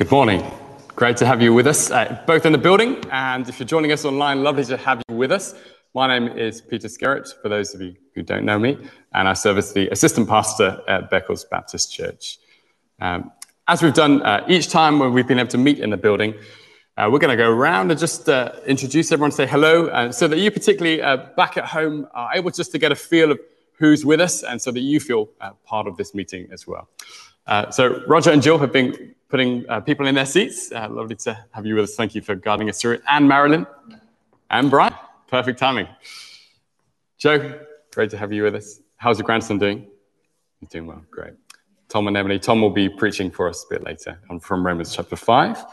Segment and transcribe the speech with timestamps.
[0.00, 0.42] Good morning.
[0.96, 3.92] Great to have you with us, uh, both in the building and if you're joining
[3.92, 5.54] us online, lovely to have you with us.
[5.94, 8.78] My name is Peter Skerritt, for those of you who don't know me,
[9.12, 12.38] and I serve as the assistant pastor at Beccles Baptist Church.
[12.98, 13.30] Um,
[13.68, 16.32] as we've done uh, each time when we've been able to meet in the building,
[16.96, 20.26] uh, we're going to go around and just uh, introduce everyone, say hello, uh, so
[20.28, 23.40] that you, particularly uh, back at home, are able just to get a feel of
[23.74, 25.26] who's with us and so that you feel
[25.66, 26.88] part of this meeting as well.
[27.70, 30.70] so, Roger and Jill have been putting people in their seats.
[30.72, 31.94] lovely to have you with us.
[31.94, 33.02] Thank you for guiding us through it.
[33.08, 33.66] And Marilyn
[34.50, 34.94] and Brian.
[35.28, 35.86] Perfect timing.
[37.16, 37.60] Joe,
[37.92, 38.80] great to have you with us.
[38.96, 39.86] How's your grandson doing?
[40.58, 41.02] He's doing well.
[41.10, 41.34] Great.
[41.88, 42.38] Tom and Emily.
[42.38, 45.64] Tom will be preaching for us a bit later I'm from Romans chapter 5.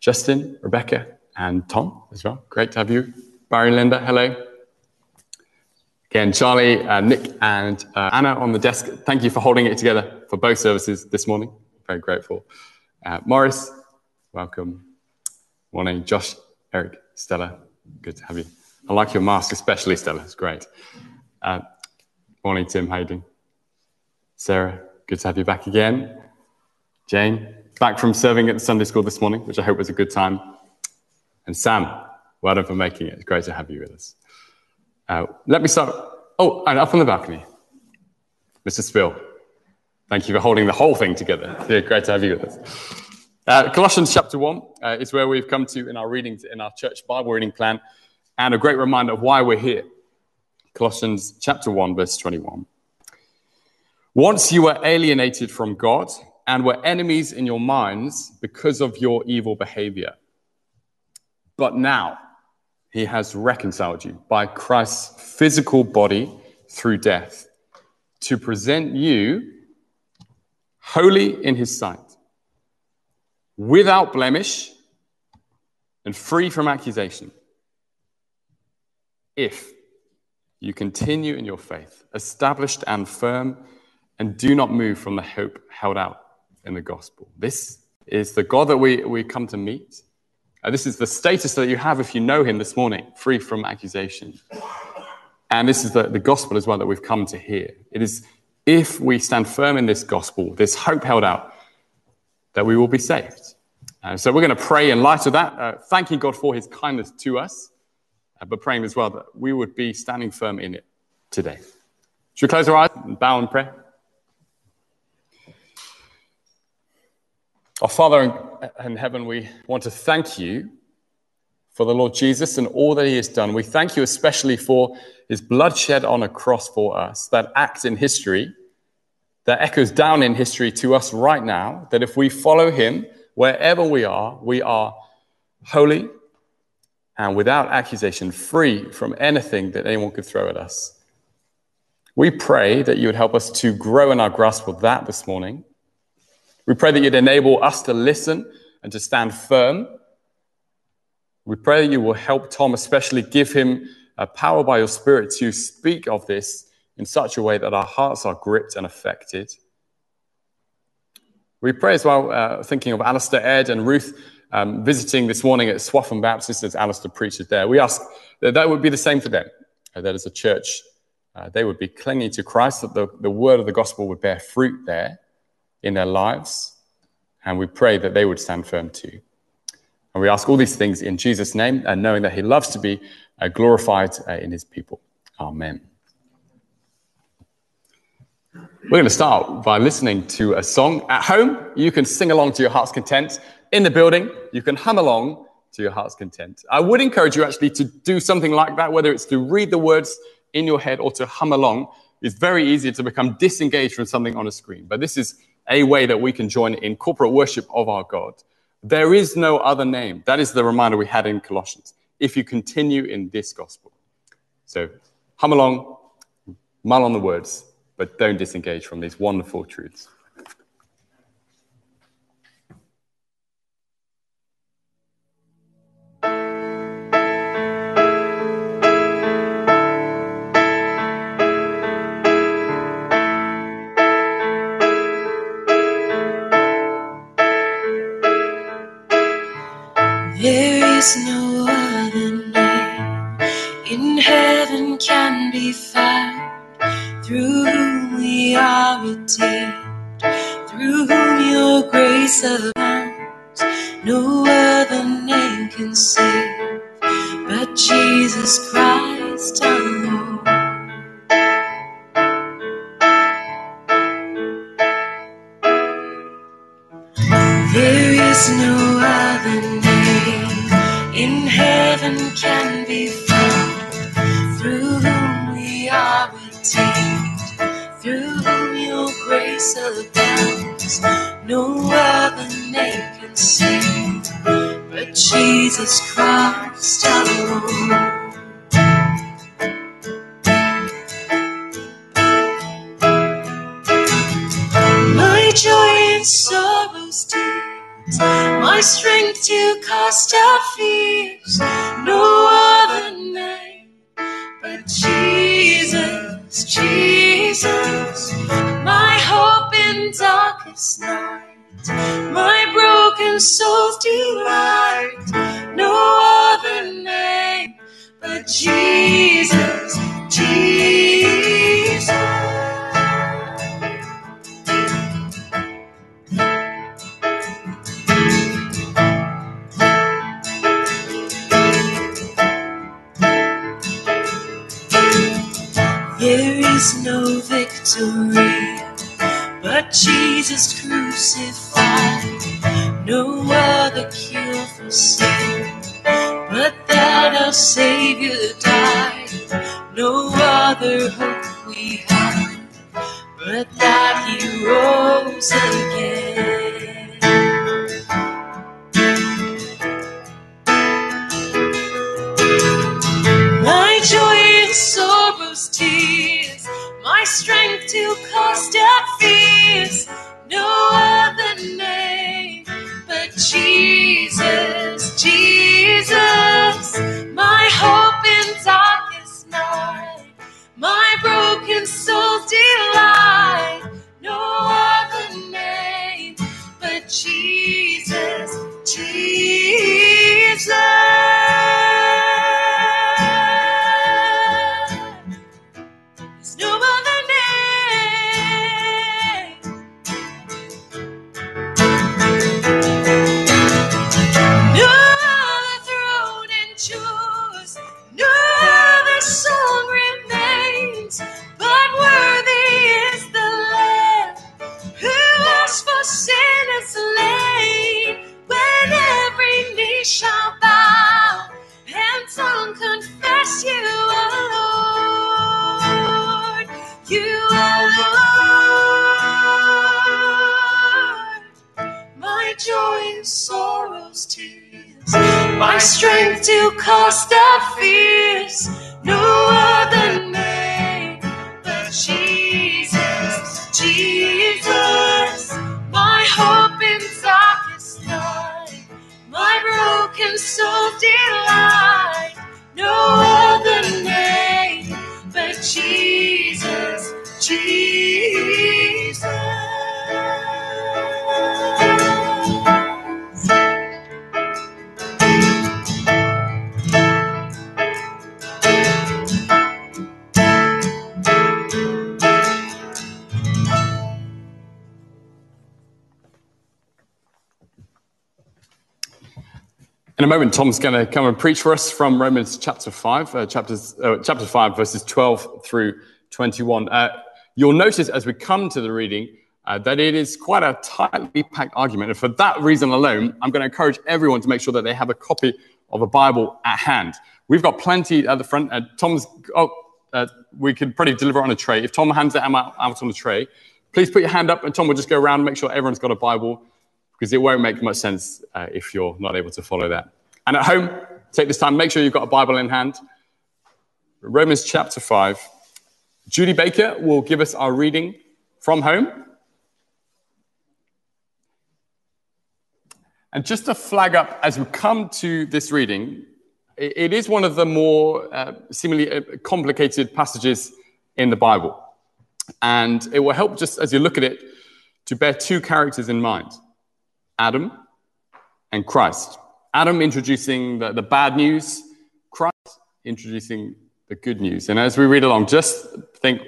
[0.00, 2.44] Justin, Rebecca, and Tom as well.
[2.50, 3.12] Great to have you.
[3.48, 4.36] Barry and Linda, hello.
[6.10, 8.86] Again, Charlie, uh, Nick, and uh, Anna on the desk.
[9.06, 11.50] Thank you for holding it together for both services this morning.
[11.86, 12.46] Very grateful.
[13.04, 13.70] Uh, Morris,
[14.32, 14.84] welcome.
[15.72, 16.04] Morning.
[16.04, 16.34] Josh,
[16.72, 17.58] Eric, Stella,
[18.00, 18.44] good to have you.
[18.88, 20.22] I like your mask, especially Stella.
[20.22, 20.66] It's great.
[21.42, 21.60] Uh,
[22.44, 22.88] morning, Tim.
[22.88, 23.24] How you doing?
[24.36, 26.22] Sarah, good to have you back again.
[27.08, 29.92] Jane, back from serving at the Sunday school this morning, which I hope was a
[29.92, 30.40] good time.
[31.46, 31.86] And Sam,
[32.40, 33.14] well done for making it.
[33.14, 34.14] It's great to have you with us.
[35.08, 35.94] Uh, let me start.
[36.38, 37.44] Oh, and up on the balcony,
[38.66, 38.82] Mr.
[38.82, 39.14] Spill.
[40.10, 41.56] Thank you for holding the whole thing together.
[41.66, 43.08] Great to have you with us.
[43.46, 46.70] Uh, Colossians chapter 1 uh, is where we've come to in our readings in our
[46.76, 47.80] church Bible reading plan,
[48.36, 49.84] and a great reminder of why we're here.
[50.74, 52.66] Colossians chapter 1, verse 21.
[54.12, 56.10] Once you were alienated from God
[56.46, 60.12] and were enemies in your minds because of your evil behavior.
[61.56, 62.18] But now
[62.90, 66.30] he has reconciled you by Christ's physical body
[66.68, 67.46] through death
[68.20, 69.53] to present you
[70.84, 71.98] holy in his sight,
[73.56, 74.70] without blemish
[76.04, 77.30] and free from accusation.
[79.34, 79.72] If
[80.60, 83.56] you continue in your faith, established and firm,
[84.18, 86.20] and do not move from the hope held out
[86.64, 87.28] in the gospel.
[87.36, 90.02] This is the God that we, we come to meet.
[90.62, 93.38] Uh, this is the status that you have if you know him this morning, free
[93.38, 94.38] from accusation.
[95.50, 97.70] And this is the, the gospel as well that we've come to hear.
[97.90, 98.24] It is
[98.66, 101.52] if we stand firm in this gospel, this hope held out,
[102.54, 103.54] that we will be saved.
[104.02, 106.66] Uh, so we're going to pray in light of that, uh, thanking God for his
[106.68, 107.70] kindness to us,
[108.40, 110.84] uh, but praying as well that we would be standing firm in it
[111.30, 111.58] today.
[112.34, 113.74] Should we close our eyes and bow in prayer?
[117.82, 118.40] Our Father
[118.84, 120.70] in heaven, we want to thank you
[121.74, 123.52] for the Lord Jesus and all that he has done.
[123.52, 124.96] We thank you especially for
[125.28, 128.54] his blood shed on a cross for us, that act in history
[129.44, 133.04] that echoes down in history to us right now, that if we follow him
[133.34, 134.94] wherever we are, we are
[135.66, 136.08] holy
[137.18, 140.98] and without accusation, free from anything that anyone could throw at us.
[142.16, 145.26] We pray that you would help us to grow in our grasp of that this
[145.26, 145.64] morning
[146.66, 148.50] we pray that you'd enable us to listen
[148.82, 149.86] and to stand firm.
[151.44, 155.52] We pray you will help Tom, especially give him a power by your Spirit to
[155.52, 156.66] speak of this
[156.96, 159.52] in such a way that our hearts are gripped and affected.
[161.60, 164.18] We pray as well, uh, thinking of Alistair Ed and Ruth
[164.52, 167.66] um, visiting this morning at Swaffham Baptist as Alistair preaches there.
[167.66, 168.00] We ask
[168.40, 169.46] that that would be the same for them,
[169.94, 170.80] uh, that as a church,
[171.34, 174.20] uh, they would be clinging to Christ, that the, the word of the gospel would
[174.20, 175.18] bear fruit there
[175.82, 176.76] in their lives.
[177.44, 179.20] And we pray that they would stand firm too.
[180.14, 182.78] And we ask all these things in Jesus' name, and knowing that He loves to
[182.78, 183.00] be
[183.40, 185.00] uh, glorified uh, in His people.
[185.40, 185.80] Amen.
[188.54, 191.04] We're going to start by listening to a song.
[191.08, 193.40] At home, you can sing along to your heart's content.
[193.72, 196.64] In the building, you can hum along to your heart's content.
[196.70, 199.78] I would encourage you actually to do something like that, whether it's to read the
[199.78, 200.16] words
[200.52, 201.88] in your head or to hum along.
[202.22, 204.84] It's very easy to become disengaged from something on a screen.
[204.86, 205.34] But this is
[205.68, 208.34] a way that we can join in corporate worship of our God.
[208.86, 210.22] There is no other name.
[210.26, 211.94] That is the reminder we had in Colossians.
[212.20, 213.92] If you continue in this gospel.
[214.66, 214.90] So
[215.36, 215.96] hum along,
[216.82, 217.64] mull on the words,
[217.96, 220.08] but don't disengage from these wonderful truths.
[241.04, 243.38] Is no other name
[243.92, 246.40] in heaven can be found
[247.22, 250.22] through whom we are redeemed,
[250.68, 253.60] through whom your grace abounds.
[254.04, 256.80] no other name can save
[257.48, 260.23] but Jesus Christ our There
[279.64, 281.00] grace abounds.
[281.46, 284.22] No other name can save
[284.90, 287.88] but Jesus Christ alone.
[295.16, 300.60] My joy in sorrows tears, my strength to cast out
[310.84, 315.74] darkest night, my broken soul's delight.
[315.76, 317.74] No other name
[318.20, 322.08] but Jesus, Jesus.
[336.20, 338.63] There is no victory
[339.64, 342.42] but Jesus crucified.
[343.06, 345.80] No other cure for sin
[346.50, 349.30] but that our Savior died.
[349.96, 352.68] No other hope we have
[353.38, 357.18] but that He rose again.
[363.64, 365.03] My joy sorrows, tears,
[367.24, 370.06] my strength to cast out fears.
[370.50, 372.66] No other name
[373.08, 376.98] but Jesus, Jesus.
[377.32, 380.26] My hope in darkest night,
[380.76, 383.84] my broken soul's delight.
[384.20, 386.36] No other name
[386.78, 388.54] but Jesus,
[388.84, 390.68] Jesus.
[480.54, 484.18] Tom's going to come and preach for us from Romans chapter 5, uh, chapters, uh,
[484.22, 486.88] chapter 5, verses 12 through 21.
[486.90, 487.08] Uh,
[487.56, 491.42] you'll notice as we come to the reading uh, that it is quite a tightly
[491.42, 492.10] packed argument.
[492.10, 494.94] And for that reason alone, I'm going to encourage everyone to make sure that they
[494.94, 495.54] have a copy
[495.90, 497.14] of a Bible at hand.
[497.48, 498.70] We've got plenty at the front.
[498.96, 499.72] Tom's, oh,
[500.12, 501.82] uh, we could probably deliver it on a tray.
[501.82, 503.48] If Tom hands it out, out on a tray,
[503.92, 505.98] please put your hand up and Tom will just go around and make sure everyone's
[505.98, 506.62] got a Bible
[507.18, 510.10] because it won't make much sense uh, if you're not able to follow that.
[510.46, 510.90] And at home,
[511.32, 512.96] take this time, make sure you've got a Bible in hand.
[514.20, 515.38] Romans chapter 5.
[516.28, 518.14] Judy Baker will give us our reading
[518.60, 519.24] from home.
[523.32, 526.24] And just to flag up as we come to this reading,
[526.76, 530.72] it, is one of the more uh, seemingly uh, complicated passages
[531.16, 531.80] in the Bible.
[532.62, 534.42] And it will help just as you look at it
[535.06, 536.52] to bear two characters in mind
[537.38, 537.72] Adam
[538.72, 539.38] and Christ.
[539.74, 541.82] Adam introducing the, the bad news,
[542.30, 543.74] Christ introducing
[544.08, 544.68] the good news.
[544.68, 545.84] And as we read along, just
[546.18, 546.40] think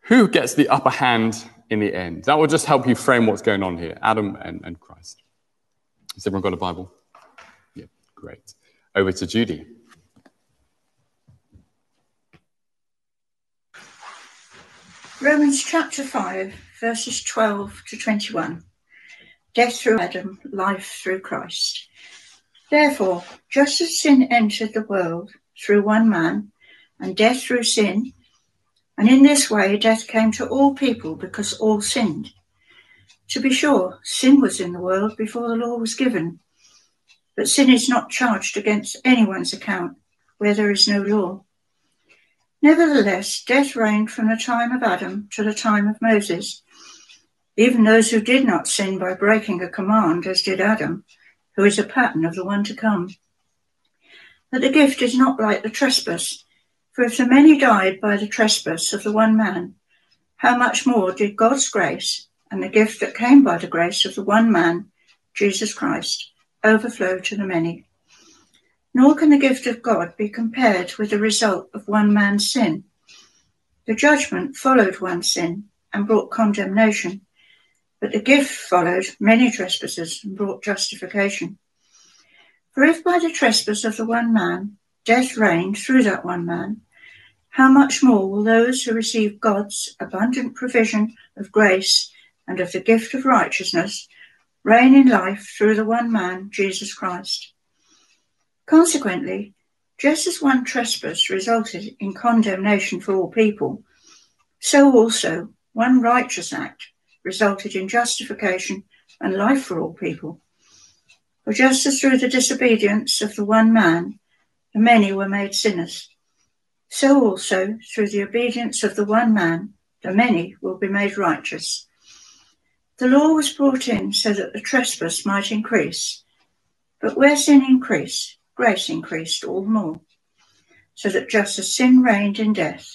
[0.00, 2.24] who gets the upper hand in the end?
[2.24, 5.22] That will just help you frame what's going on here Adam and, and Christ.
[6.14, 6.92] Has everyone got a Bible?
[7.76, 7.84] Yeah,
[8.16, 8.54] great.
[8.96, 9.66] Over to Judy.
[15.20, 18.64] Romans chapter 5, verses 12 to 21.
[19.54, 21.87] Death through Adam, life through Christ.
[22.70, 26.52] Therefore, just as sin entered the world through one man,
[27.00, 28.12] and death through sin,
[28.96, 32.30] and in this way death came to all people because all sinned.
[33.28, 36.40] To be sure, sin was in the world before the law was given,
[37.36, 39.96] but sin is not charged against anyone's account
[40.38, 41.44] where there is no law.
[42.60, 46.62] Nevertheless, death reigned from the time of Adam to the time of Moses.
[47.56, 51.04] Even those who did not sin by breaking a command, as did Adam,
[51.58, 53.08] who is a pattern of the one to come.
[54.52, 56.44] But the gift is not like the trespass,
[56.92, 59.74] for if the many died by the trespass of the one man,
[60.36, 64.14] how much more did God's grace and the gift that came by the grace of
[64.14, 64.92] the one man,
[65.34, 66.30] Jesus Christ,
[66.62, 67.88] overflow to the many?
[68.94, 72.84] Nor can the gift of God be compared with the result of one man's sin.
[73.88, 77.22] The judgment followed one sin and brought condemnation,
[78.00, 81.58] but the gift followed many trespasses and brought justification.
[82.72, 86.82] For if by the trespass of the one man death reigned through that one man,
[87.48, 92.12] how much more will those who receive God's abundant provision of grace
[92.46, 94.06] and of the gift of righteousness
[94.62, 97.52] reign in life through the one man, Jesus Christ?
[98.66, 99.54] Consequently,
[99.96, 103.82] just as one trespass resulted in condemnation for all people,
[104.60, 106.88] so also one righteous act
[107.28, 108.84] resulted in justification
[109.20, 110.40] and life for all people.
[111.44, 114.18] For just as through the disobedience of the one man,
[114.72, 116.08] the many were made sinners,
[116.88, 121.86] so also through the obedience of the one man, the many will be made righteous.
[122.96, 126.24] The law was brought in so that the trespass might increase,
[126.98, 130.00] but where sin increased, grace increased all the more,
[130.94, 132.88] so that just as sin reigned in death,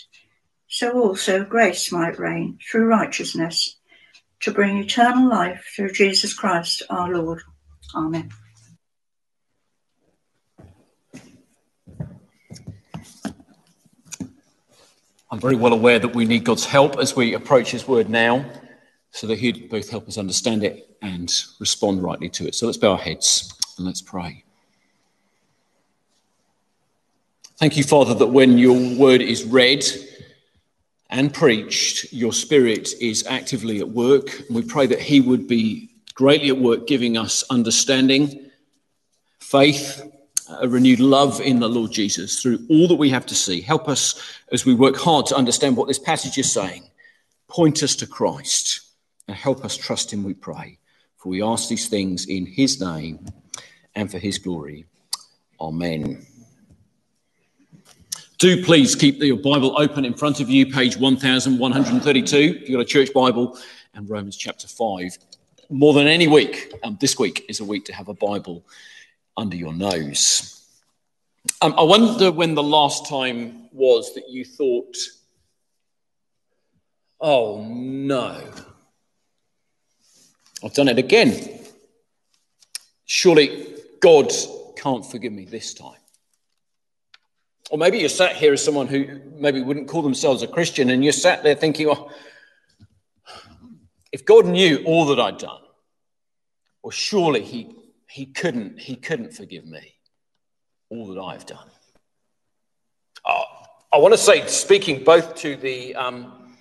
[0.68, 3.78] so also grace might reign through righteousness
[4.44, 7.42] to bring eternal life through Jesus Christ our Lord.
[7.96, 8.30] Amen.
[15.32, 18.46] I'm very well aware that we need God's help as we approach His word now,
[19.12, 22.54] so that He'd both help us understand it and respond rightly to it.
[22.54, 24.44] So let's bow our heads and let's pray.
[27.58, 29.86] Thank you, Father, that when your word is read
[31.14, 34.42] and preached, your spirit is actively at work.
[34.50, 38.50] We pray that he would be greatly at work giving us understanding,
[39.40, 40.02] faith,
[40.50, 43.62] a renewed love in the Lord Jesus through all that we have to see.
[43.62, 44.20] Help us
[44.52, 46.84] as we work hard to understand what this passage is saying.
[47.48, 48.82] Point us to Christ
[49.28, 50.80] and help us trust him, we pray.
[51.18, 53.28] For we ask these things in his name
[53.94, 54.86] and for his glory.
[55.62, 56.26] Amen.
[58.44, 62.82] Do please keep your Bible open in front of you, page 1132, if you've got
[62.82, 63.58] a church Bible,
[63.94, 65.18] and Romans chapter 5.
[65.70, 68.66] More than any week, um, this week is a week to have a Bible
[69.38, 70.62] under your nose.
[71.62, 74.98] Um, I wonder when the last time was that you thought,
[77.22, 78.44] oh no,
[80.62, 81.62] I've done it again.
[83.06, 83.68] Surely
[84.02, 84.34] God
[84.76, 86.03] can't forgive me this time.
[87.74, 91.04] Or maybe you're sat here as someone who maybe wouldn't call themselves a Christian, and
[91.04, 92.12] you're sat there thinking, well,
[94.12, 95.64] if God knew all that I'd done,
[96.84, 97.76] well, surely he,
[98.08, 99.96] he couldn't he couldn't forgive me
[100.90, 101.68] all that I've done.
[103.26, 103.44] Oh,
[103.92, 106.56] I want to say, speaking both to the um,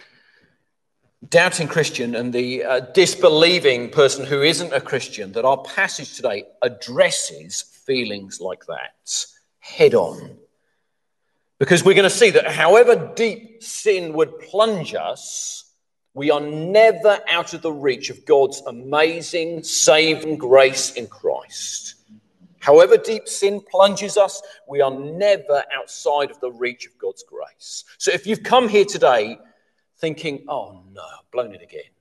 [1.28, 6.44] doubting Christian and the uh, disbelieving person who isn't a Christian, that our passage today
[6.62, 9.26] addresses feelings like that
[9.58, 10.38] head on.
[11.62, 15.72] Because we're going to see that however deep sin would plunge us,
[16.12, 21.94] we are never out of the reach of God's amazing saving grace in Christ.
[22.58, 27.84] However deep sin plunges us, we are never outside of the reach of God's grace.
[27.96, 29.38] So if you've come here today
[29.98, 31.92] thinking, oh no, I've blown it again,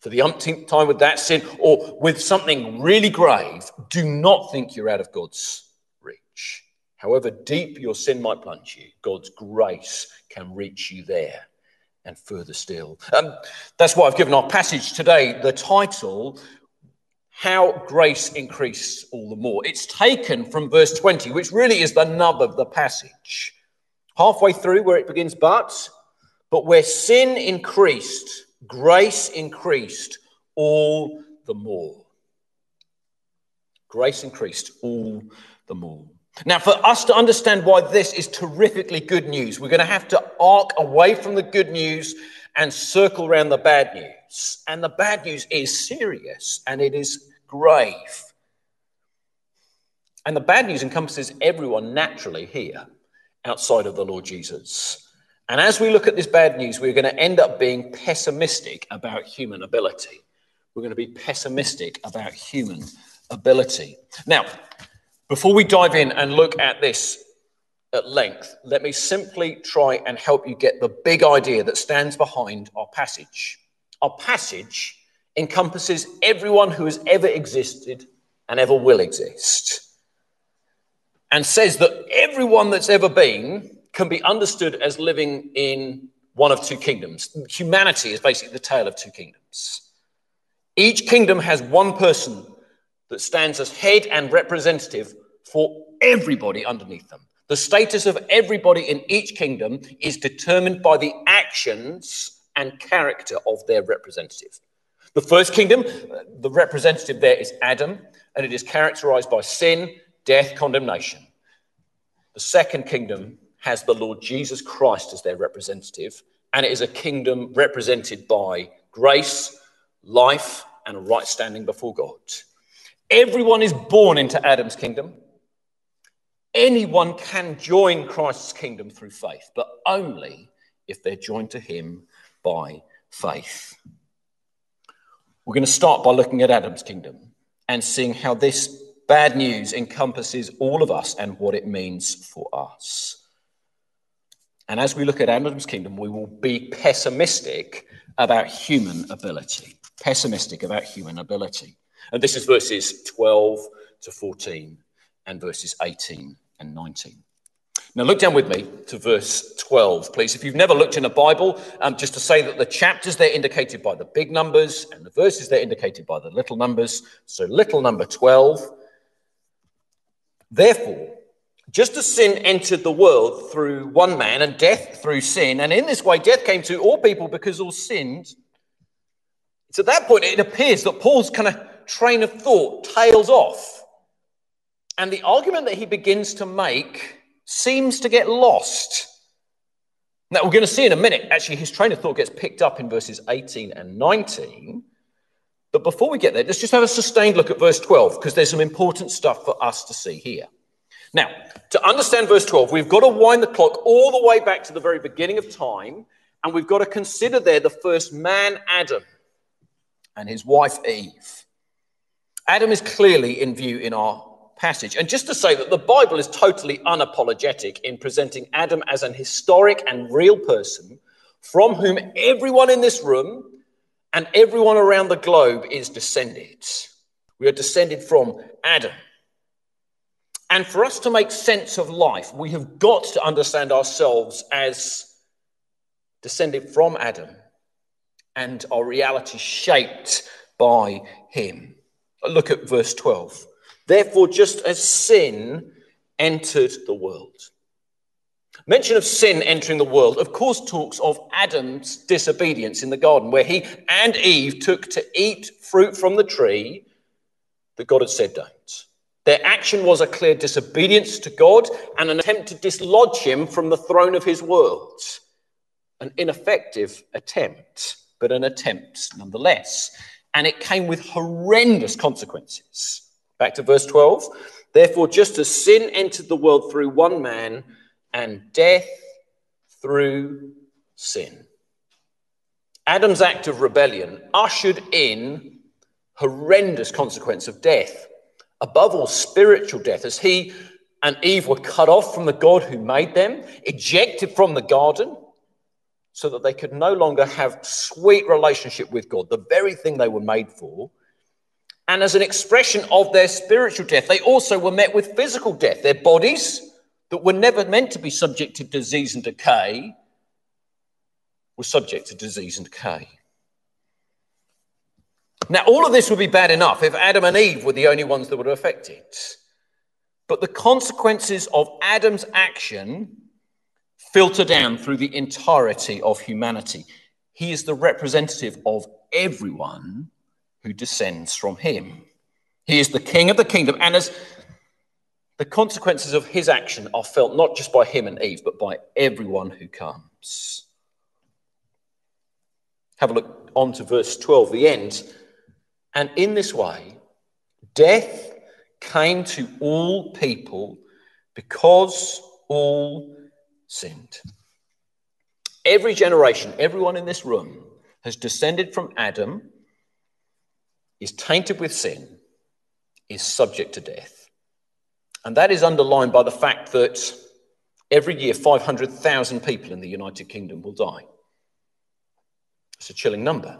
[0.00, 4.74] for the umpteenth time with that sin or with something really grave, do not think
[4.74, 5.68] you're out of God's.
[7.02, 11.48] However deep your sin might plunge you, God's grace can reach you there
[12.04, 12.96] and further still.
[13.12, 13.34] Um,
[13.76, 16.38] that's why I've given our passage today the title,
[17.30, 19.66] How Grace Increased All the More.
[19.66, 23.52] It's taken from verse 20, which really is the nub of the passage.
[24.16, 25.88] Halfway through, where it begins, but,
[26.50, 30.20] but where sin increased, grace increased
[30.54, 32.06] all the more.
[33.88, 35.20] Grace increased all
[35.66, 36.06] the more.
[36.46, 40.08] Now, for us to understand why this is terrifically good news, we're going to have
[40.08, 42.14] to arc away from the good news
[42.56, 44.62] and circle around the bad news.
[44.66, 48.24] And the bad news is serious and it is grave.
[50.24, 52.86] And the bad news encompasses everyone naturally here
[53.44, 55.06] outside of the Lord Jesus.
[55.48, 58.86] And as we look at this bad news, we're going to end up being pessimistic
[58.90, 60.20] about human ability.
[60.74, 62.84] We're going to be pessimistic about human
[63.30, 63.96] ability.
[64.26, 64.46] Now,
[65.32, 67.24] before we dive in and look at this
[67.94, 72.18] at length, let me simply try and help you get the big idea that stands
[72.18, 73.58] behind our passage.
[74.02, 74.98] Our passage
[75.34, 78.04] encompasses everyone who has ever existed
[78.46, 79.88] and ever will exist
[81.30, 86.62] and says that everyone that's ever been can be understood as living in one of
[86.62, 87.34] two kingdoms.
[87.48, 89.80] Humanity is basically the tale of two kingdoms.
[90.76, 92.44] Each kingdom has one person
[93.08, 95.14] that stands as head and representative
[95.50, 97.20] for everybody underneath them.
[97.48, 103.66] The status of everybody in each kingdom is determined by the actions and character of
[103.66, 104.60] their representative.
[105.14, 105.84] The first kingdom,
[106.40, 107.98] the representative there is Adam,
[108.34, 109.94] and it is characterized by sin,
[110.24, 111.20] death, condemnation.
[112.34, 116.22] The second kingdom has the Lord Jesus Christ as their representative,
[116.54, 119.56] and it is a kingdom represented by grace,
[120.02, 122.16] life, and right standing before God.
[123.10, 125.12] Everyone is born into Adam's kingdom.
[126.54, 130.50] Anyone can join Christ's kingdom through faith, but only
[130.86, 132.04] if they're joined to him
[132.42, 133.74] by faith.
[135.44, 137.32] We're going to start by looking at Adam's kingdom
[137.68, 138.82] and seeing how this
[139.12, 143.26] Bad news encompasses all of us and what it means for us.
[144.68, 149.76] And as we look at Adam's kingdom, we will be pessimistic about human ability.
[150.00, 151.76] Pessimistic about human ability.
[152.10, 153.58] And this is verses 12
[154.02, 154.78] to 14
[155.26, 157.22] and verses 18 and 19.
[157.94, 160.34] Now, look down with me to verse 12, please.
[160.34, 163.30] If you've never looked in a Bible, um, just to say that the chapters they're
[163.30, 167.02] indicated by the big numbers and the verses they're indicated by the little numbers.
[167.26, 168.66] So, little number 12
[170.52, 171.14] Therefore,
[171.70, 175.86] just as sin entered the world through one man and death through sin, and in
[175.86, 178.34] this way death came to all people because all sinned,
[179.70, 183.81] it's at that point it appears that Paul's kind of train of thought tails off.
[184.98, 189.08] And the argument that he begins to make seems to get lost.
[190.30, 192.62] Now, we're going to see in a minute, actually, his train of thought gets picked
[192.62, 194.82] up in verses 18 and 19.
[195.72, 198.34] But before we get there, let's just have a sustained look at verse 12, because
[198.34, 200.46] there's some important stuff for us to see here.
[201.14, 201.28] Now,
[201.70, 204.72] to understand verse 12, we've got to wind the clock all the way back to
[204.72, 206.06] the very beginning of time,
[206.42, 209.02] and we've got to consider there the first man, Adam,
[210.16, 211.44] and his wife, Eve.
[212.48, 214.31] Adam is clearly in view in our
[214.62, 214.94] passage.
[214.94, 219.12] And just to say that the Bible is totally unapologetic in presenting Adam as an
[219.12, 221.00] historic and real person
[221.40, 223.42] from whom everyone in this room
[224.12, 226.64] and everyone around the globe is descended.
[227.40, 228.92] We are descended from Adam.
[230.48, 235.12] And for us to make sense of life, we have got to understand ourselves as
[236.22, 237.30] descended from Adam
[238.36, 240.22] and our reality shaped
[240.56, 241.74] by him.
[242.22, 243.46] Look at verse 12.
[243.86, 245.72] Therefore, just as sin
[246.18, 247.50] entered the world,
[248.66, 253.30] Mention of sin entering the world, of course, talks of Adam's disobedience in the garden,
[253.30, 256.84] where he and Eve took to eat fruit from the tree
[257.76, 258.86] that God had said don't.
[259.24, 261.68] Their action was a clear disobedience to God
[261.98, 265.00] and an attempt to dislodge him from the throne of his world.
[266.00, 269.90] An ineffective attempt, but an attempt nonetheless.
[270.34, 273.08] And it came with horrendous consequences.
[273.38, 274.24] Back to verse 12.
[274.72, 277.64] Therefore, just as sin entered the world through one man,
[278.12, 278.88] and death
[279.80, 280.52] through
[280.96, 281.46] sin.
[282.86, 285.60] Adam's act of rebellion ushered in
[286.14, 288.06] horrendous consequence of death,
[288.60, 290.52] above all spiritual death, as he
[291.02, 295.16] and Eve were cut off from the God who made them, ejected from the garden,
[296.12, 300.08] so that they could no longer have sweet relationship with God, the very thing they
[300.08, 300.90] were made for.
[301.92, 305.82] And as an expression of their spiritual death, they also were met with physical death.
[305.82, 306.62] Their bodies
[307.10, 309.94] that were never meant to be subject to disease and decay
[311.58, 313.10] were subject to disease and decay.
[315.50, 318.04] Now, all of this would be bad enough if Adam and Eve were the only
[318.04, 319.04] ones that were affected.
[320.28, 323.18] But the consequences of Adam's action
[324.14, 326.86] filter down through the entirety of humanity.
[327.34, 330.11] He is the representative of everyone
[330.62, 332.02] who descends from him.
[332.66, 333.76] He is the king of the kingdom.
[333.80, 334.10] And as
[335.38, 338.78] the consequences of his action are felt not just by him and Eve, but by
[338.96, 340.66] everyone who comes.
[342.96, 345.02] Have a look on to verse 12, the end.
[345.94, 346.96] And in this way,
[347.74, 348.32] death
[348.80, 350.78] came to all people
[351.34, 353.16] because all
[353.66, 354.20] sinned.
[355.64, 357.64] Every generation, everyone in this room
[358.02, 359.42] has descended from Adam,
[361.02, 362.06] is tainted with sin,
[363.08, 364.28] is subject to death.
[365.24, 367.12] And that is underlined by the fact that
[367.90, 371.04] every year 500,000 people in the United Kingdom will die.
[372.78, 373.58] It's a chilling number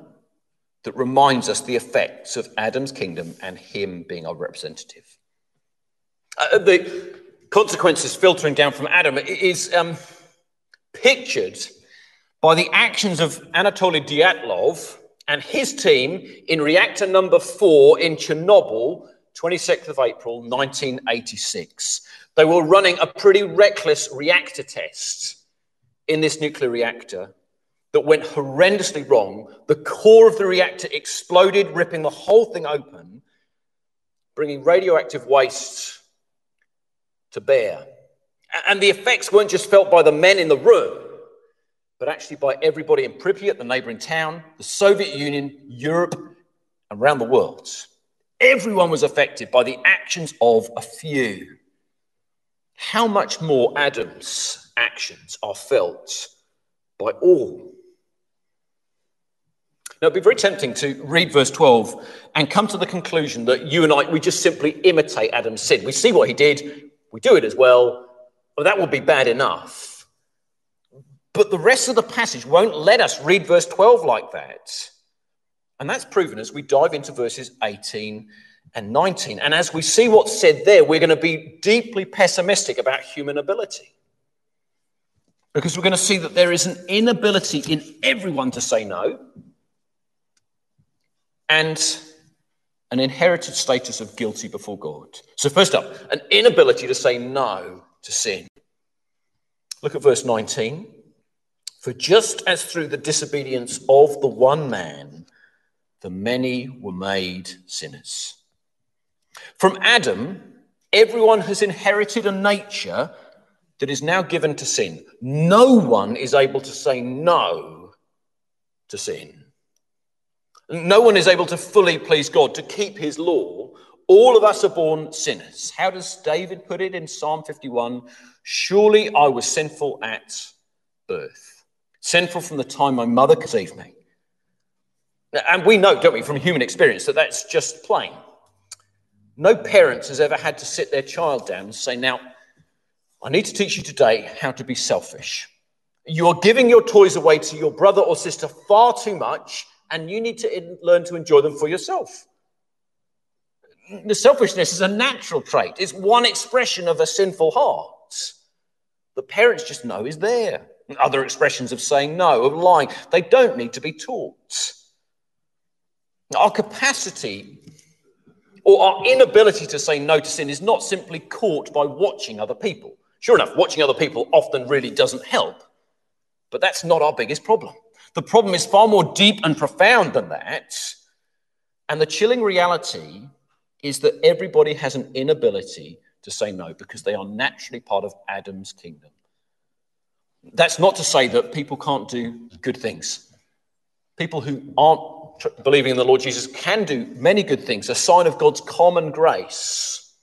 [0.84, 5.18] that reminds us the effects of Adam's kingdom and him being our representative.
[6.38, 7.18] Uh, the
[7.50, 9.96] consequences filtering down from Adam is um,
[10.92, 11.58] pictured
[12.40, 14.96] by the actions of Anatoly Dyatlov
[15.28, 22.06] and his team in reactor number four in Chernobyl, 26th of April, 1986.
[22.34, 25.36] They were running a pretty reckless reactor test
[26.08, 27.34] in this nuclear reactor
[27.92, 29.52] that went horrendously wrong.
[29.66, 33.22] The core of the reactor exploded, ripping the whole thing open,
[34.34, 36.00] bringing radioactive waste
[37.32, 37.86] to bear.
[38.66, 41.01] And the effects weren't just felt by the men in the room,
[42.02, 46.16] but actually by everybody in Pripyat, the neighboring town, the Soviet Union, Europe,
[46.90, 47.68] and around the world.
[48.40, 51.58] Everyone was affected by the actions of a few.
[52.74, 56.26] How much more Adam's actions are felt
[56.98, 57.72] by all?
[60.00, 63.70] Now, it'd be very tempting to read verse 12 and come to the conclusion that
[63.70, 65.84] you and I, we just simply imitate Adam's sin.
[65.84, 68.08] We see what he did, we do it as well.
[68.56, 69.91] but that would be bad enough.
[71.34, 74.90] But the rest of the passage won't let us read verse 12 like that.
[75.80, 78.28] And that's proven as we dive into verses 18
[78.74, 79.38] and 19.
[79.38, 83.38] And as we see what's said there, we're going to be deeply pessimistic about human
[83.38, 83.94] ability.
[85.54, 89.18] Because we're going to see that there is an inability in everyone to say no
[91.48, 91.98] and
[92.90, 95.08] an inherited status of guilty before God.
[95.36, 98.48] So, first up, an inability to say no to sin.
[99.82, 101.01] Look at verse 19.
[101.82, 105.26] For just as through the disobedience of the one man,
[106.00, 108.36] the many were made sinners.
[109.58, 110.40] From Adam,
[110.92, 113.10] everyone has inherited a nature
[113.80, 115.04] that is now given to sin.
[115.20, 117.94] No one is able to say no
[118.88, 119.44] to sin.
[120.70, 123.72] No one is able to fully please God, to keep his law.
[124.06, 125.72] All of us are born sinners.
[125.76, 128.02] How does David put it in Psalm 51?
[128.44, 130.46] Surely I was sinful at
[131.08, 131.51] birth,
[132.02, 133.94] sinful from the time my mother conceived me.
[135.50, 138.12] And we know, don't we, from human experience, that that's just plain.
[139.38, 142.20] No parent has ever had to sit their child down and say, Now,
[143.22, 145.48] I need to teach you today how to be selfish.
[146.06, 150.10] You are giving your toys away to your brother or sister far too much, and
[150.10, 152.26] you need to learn to enjoy them for yourself.
[154.04, 158.32] The selfishness is a natural trait, it's one expression of a sinful heart.
[159.14, 160.66] The parents just know is there.
[160.98, 164.72] Other expressions of saying no, of lying, they don't need to be taught.
[166.36, 167.58] Our capacity
[168.64, 172.54] or our inability to say no to sin is not simply caught by watching other
[172.54, 172.96] people.
[173.20, 175.62] Sure enough, watching other people often really doesn't help,
[176.50, 177.74] but that's not our biggest problem.
[178.14, 180.74] The problem is far more deep and profound than that.
[181.88, 183.28] And the chilling reality
[183.82, 188.14] is that everybody has an inability to say no because they are naturally part of
[188.28, 189.10] Adam's kingdom.
[190.52, 193.32] That's not to say that people can't do good things.
[194.16, 198.26] People who aren't believing in the Lord Jesus can do many good things, a sign
[198.26, 200.14] of God's common grace.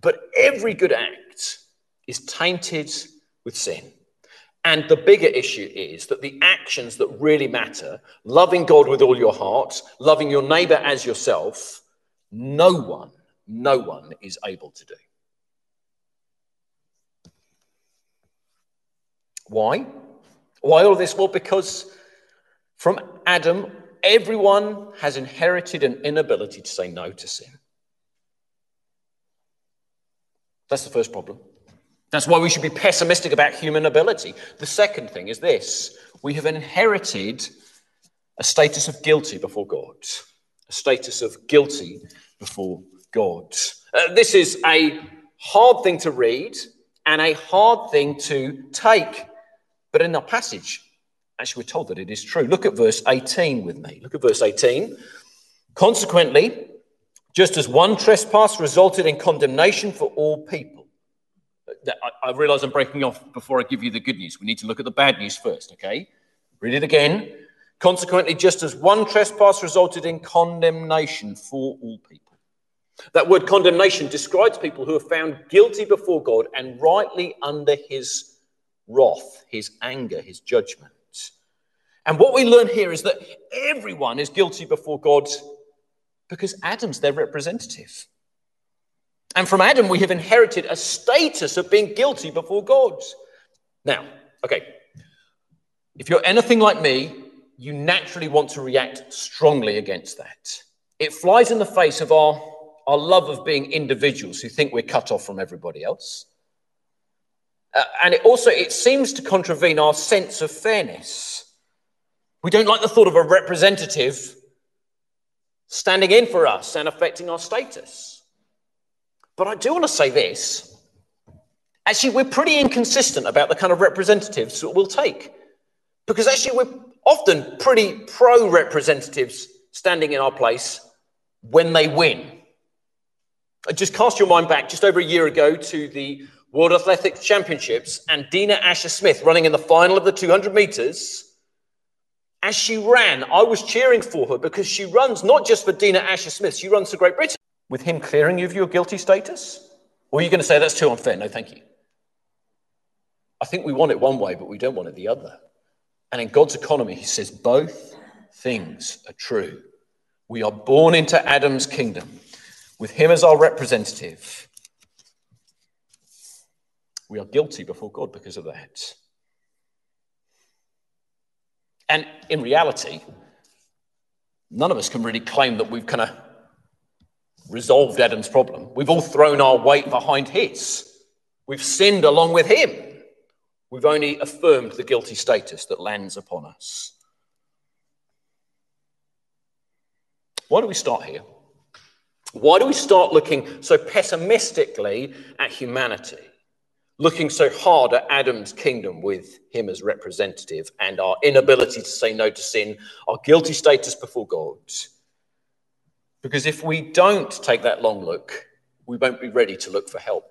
[0.00, 1.58] But every good act
[2.06, 2.90] is tainted
[3.44, 3.92] with sin.
[4.64, 9.16] And the bigger issue is that the actions that really matter, loving God with all
[9.16, 11.82] your heart, loving your neighbor as yourself,
[12.32, 13.10] no one,
[13.46, 14.94] no one is able to do.
[19.46, 19.86] Why?
[20.60, 21.16] Why all this?
[21.16, 21.90] Well, because
[22.76, 23.70] from Adam,
[24.02, 27.48] everyone has inherited an inability to say no to sin.
[30.68, 31.38] That's the first problem.
[32.10, 34.34] That's why we should be pessimistic about human ability.
[34.58, 37.46] The second thing is this we have inherited
[38.38, 39.96] a status of guilty before God,
[40.68, 42.00] a status of guilty
[42.38, 43.54] before God.
[43.92, 45.00] Uh, this is a
[45.38, 46.56] hard thing to read
[47.06, 49.26] and a hard thing to take.
[49.94, 50.82] But in our passage,
[51.38, 52.42] actually, we're told that it is true.
[52.42, 54.00] Look at verse 18 with me.
[54.02, 54.96] Look at verse 18.
[55.74, 56.66] Consequently,
[57.32, 60.86] Just as one trespass resulted in condemnation for all people.
[61.68, 64.40] Uh, I, I realize I'm breaking off before I give you the good news.
[64.40, 66.08] We need to look at the bad news first, okay?
[66.58, 67.32] Read it again.
[67.78, 72.32] Consequently, just as one trespass resulted in condemnation for all people.
[73.12, 78.33] That word condemnation describes people who are found guilty before God and rightly under his
[78.86, 80.92] wrath, his anger, his judgment.
[82.06, 83.18] And what we learn here is that
[83.52, 85.28] everyone is guilty before God
[86.28, 88.06] because Adam's their representative.
[89.34, 93.00] And from Adam, we have inherited a status of being guilty before God.
[93.84, 94.06] Now,
[94.44, 94.66] okay,
[95.96, 97.24] if you're anything like me,
[97.56, 100.62] you naturally want to react strongly against that.
[100.98, 102.40] It flies in the face of our,
[102.86, 106.26] our love of being individuals who think we're cut off from everybody else.
[107.74, 111.44] Uh, and it also it seems to contravene our sense of fairness.
[112.42, 114.34] We don't like the thought of a representative
[115.66, 118.22] standing in for us and affecting our status.
[119.36, 120.70] But I do want to say this.
[121.86, 125.32] Actually, we're pretty inconsistent about the kind of representatives that we'll take.
[126.06, 130.80] Because actually, we're often pretty pro representatives standing in our place
[131.40, 132.30] when they win.
[133.74, 138.04] Just cast your mind back just over a year ago to the World Athletics Championships
[138.08, 141.34] and Dina Asher Smith running in the final of the 200 meters.
[142.44, 145.98] As she ran, I was cheering for her because she runs not just for Dina
[145.98, 147.38] Asher Smith, she runs for Great Britain.
[147.68, 149.68] With him clearing you of your guilty status?
[150.12, 151.16] Or are you going to say that's too unfair?
[151.16, 151.60] No, thank you.
[153.40, 155.36] I think we want it one way, but we don't want it the other.
[156.12, 157.96] And in God's economy, he says both
[158.32, 159.60] things are true.
[160.28, 162.20] We are born into Adam's kingdom
[162.78, 164.46] with him as our representative.
[167.08, 168.94] We are guilty before God because of that.
[171.88, 173.00] And in reality,
[174.50, 176.10] none of us can really claim that we've kind of
[177.50, 178.72] resolved Adam's problem.
[178.74, 180.90] We've all thrown our weight behind his.
[181.46, 182.70] We've sinned along with him.
[183.70, 186.92] We've only affirmed the guilty status that lands upon us.
[190.48, 191.22] Why do we start here?
[192.32, 196.16] Why do we start looking so pessimistically at humanity?
[196.98, 202.12] Looking so hard at Adam's kingdom with him as representative and our inability to say
[202.12, 202.76] no to sin,
[203.08, 204.58] our guilty status before God.
[206.22, 208.46] Because if we don't take that long look,
[208.86, 210.24] we won't be ready to look for help.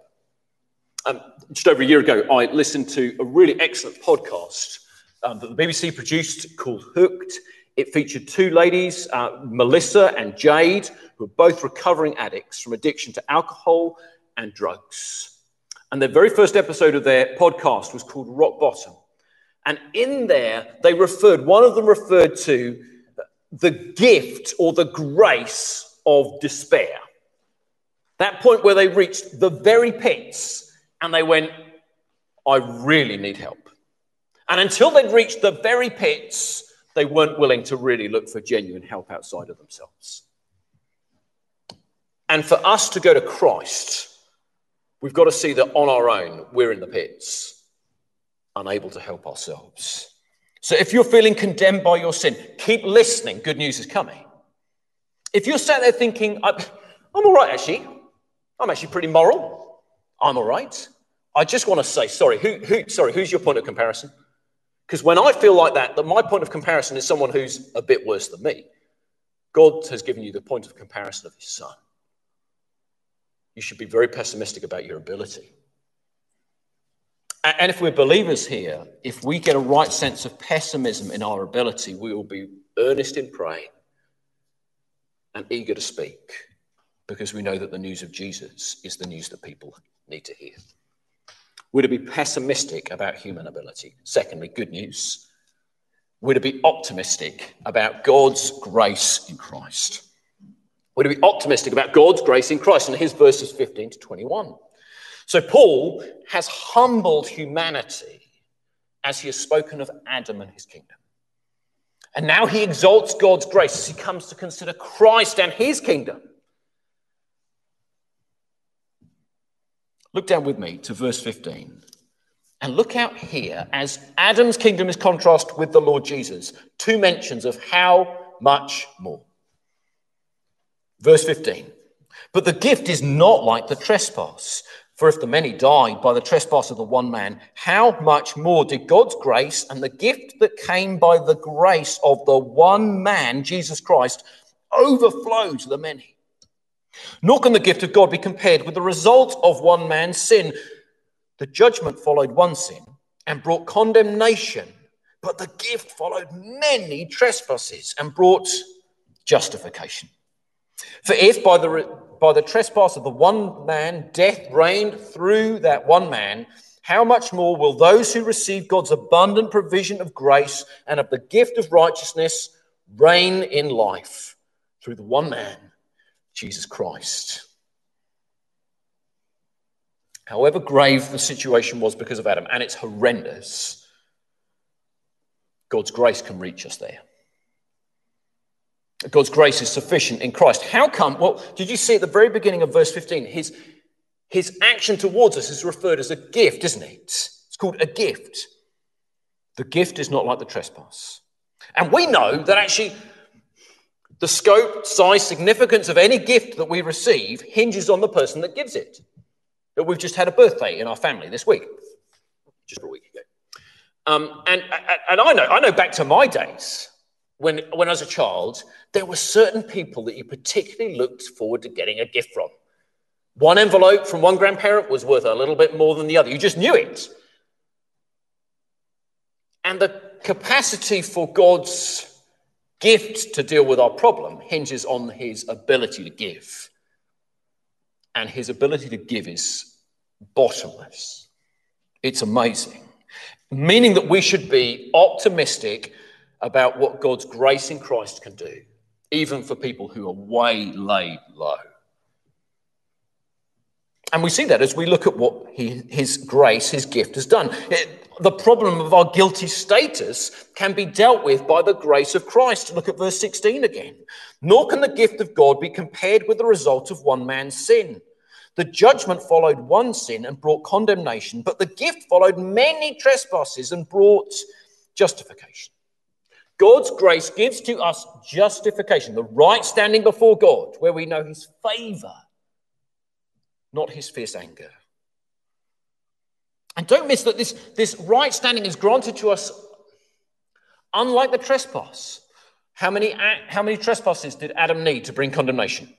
[1.05, 1.19] Um,
[1.51, 4.79] just over a year ago, I listened to a really excellent podcast
[5.23, 7.33] um, that the BBC produced called Hooked.
[7.75, 13.11] It featured two ladies, uh, Melissa and Jade, who are both recovering addicts from addiction
[13.13, 13.97] to alcohol
[14.37, 15.32] and drugs.
[15.93, 18.93] And the very first episode of their podcast was called Rock Bottom.
[19.63, 22.83] And in there, they referred, one of them referred to
[23.51, 26.97] the gift or the grace of despair.
[28.17, 31.51] That point where they reached the very pits and they went,
[32.47, 33.69] I really need help.
[34.49, 38.81] And until they'd reached the very pits, they weren't willing to really look for genuine
[38.81, 40.23] help outside of themselves.
[42.27, 44.09] And for us to go to Christ,
[45.03, 47.61] We've got to see that on our own, we're in the pits,
[48.55, 50.09] unable to help ourselves.
[50.61, 53.41] So if you're feeling condemned by your sin, keep listening.
[53.43, 54.23] Good news is coming.
[55.33, 56.55] If you're sat there thinking, I'm
[57.13, 57.85] all right, actually,
[58.57, 59.81] I'm actually pretty moral,
[60.21, 60.87] I'm all right.
[61.35, 64.09] I just want to say, sorry, who, who, sorry, who's your point of comparison?
[64.87, 67.81] Because when I feel like that, that my point of comparison is someone who's a
[67.81, 68.67] bit worse than me.
[69.51, 71.73] God has given you the point of comparison of his son
[73.55, 75.53] you should be very pessimistic about your ability.
[77.43, 81.43] And if we're believers here, if we get a right sense of pessimism in our
[81.43, 83.67] ability, we will be earnest in praying
[85.35, 86.19] and eager to speak
[87.07, 89.75] because we know that the news of Jesus is the news that people
[90.07, 90.55] need to hear.
[91.73, 93.95] We're to be pessimistic about human ability.
[94.03, 95.27] Secondly, good news.
[96.21, 100.03] We're to be optimistic about God's grace in Christ.
[100.95, 102.89] We're to be optimistic about God's grace in Christ.
[102.89, 104.53] And his verses 15 to 21.
[105.25, 108.21] So Paul has humbled humanity
[109.03, 110.97] as he has spoken of Adam and his kingdom.
[112.15, 116.21] And now he exalts God's grace as he comes to consider Christ and his kingdom.
[120.13, 121.81] Look down with me to verse 15.
[122.61, 126.53] And look out here as Adam's kingdom is contrasted with the Lord Jesus.
[126.77, 129.21] Two mentions of how much more.
[131.03, 131.69] Verse 15.
[132.31, 134.63] But the gift is not like the trespass.
[134.95, 138.63] For if the many died by the trespass of the one man, how much more
[138.63, 143.43] did God's grace and the gift that came by the grace of the one man,
[143.43, 144.23] Jesus Christ,
[144.71, 146.15] overflow to the many?
[147.21, 150.53] Nor can the gift of God be compared with the result of one man's sin.
[151.37, 152.85] The judgment followed one sin
[153.27, 154.69] and brought condemnation,
[155.21, 158.47] but the gift followed many trespasses and brought
[159.25, 160.07] justification.
[161.03, 165.87] For if by the, by the trespass of the one man death reigned through that
[165.87, 166.47] one man,
[166.81, 171.17] how much more will those who receive God's abundant provision of grace and of the
[171.17, 172.49] gift of righteousness
[172.97, 174.35] reign in life
[174.83, 175.57] through the one man,
[176.33, 177.47] Jesus Christ?
[180.25, 183.85] However grave the situation was because of Adam, and it's horrendous,
[185.69, 186.99] God's grace can reach us there.
[189.11, 190.63] God's grace is sufficient in Christ.
[190.63, 191.17] How come?
[191.19, 193.25] Well, did you see at the very beginning of verse 15?
[193.25, 193.55] His,
[194.29, 197.03] his action towards us is referred as a gift, isn't it?
[197.03, 198.47] It's called a gift.
[199.57, 201.21] The gift is not like the trespass.
[201.75, 202.93] And we know that actually
[204.19, 208.55] the scope, size, significance of any gift that we receive hinges on the person that
[208.55, 208.99] gives it.
[209.75, 211.63] That we've just had a birthday in our family this week,
[212.67, 213.21] just a week ago.
[214.05, 214.63] Um, and,
[215.09, 216.89] and I know, I know back to my days
[217.37, 221.63] when, when I was a child, there were certain people that you particularly looked forward
[221.63, 222.49] to getting a gift from.
[223.35, 226.29] One envelope from one grandparent was worth a little bit more than the other.
[226.29, 227.09] You just knew it.
[229.63, 232.09] And the capacity for God's
[232.79, 236.69] gift to deal with our problem hinges on his ability to give.
[238.13, 239.75] And his ability to give is
[240.35, 241.29] bottomless.
[242.03, 242.81] It's amazing.
[243.49, 245.93] Meaning that we should be optimistic
[246.43, 248.61] about what God's grace in Christ can do,
[249.11, 251.55] even for people who are way laid low.
[254.11, 257.25] And we see that as we look at what he, his grace, his gift has
[257.25, 257.49] done.
[257.71, 262.27] It, the problem of our guilty status can be dealt with by the grace of
[262.27, 262.75] Christ.
[262.75, 263.95] Look at verse 16 again.
[264.41, 268.01] Nor can the gift of God be compared with the result of one man's sin.
[268.55, 273.89] The judgment followed one sin and brought condemnation, but the gift followed many trespasses and
[273.89, 274.31] brought
[274.93, 275.72] justification.
[276.59, 281.47] God's grace gives to us justification, the right standing before God, where we know his
[281.67, 282.13] favor,
[283.71, 284.69] not his fierce anger.
[286.75, 289.51] And don't miss that this, this right standing is granted to us
[290.93, 292.21] unlike the trespass.
[292.73, 293.15] How many,
[293.47, 295.93] how many trespasses did Adam need to bring condemnation?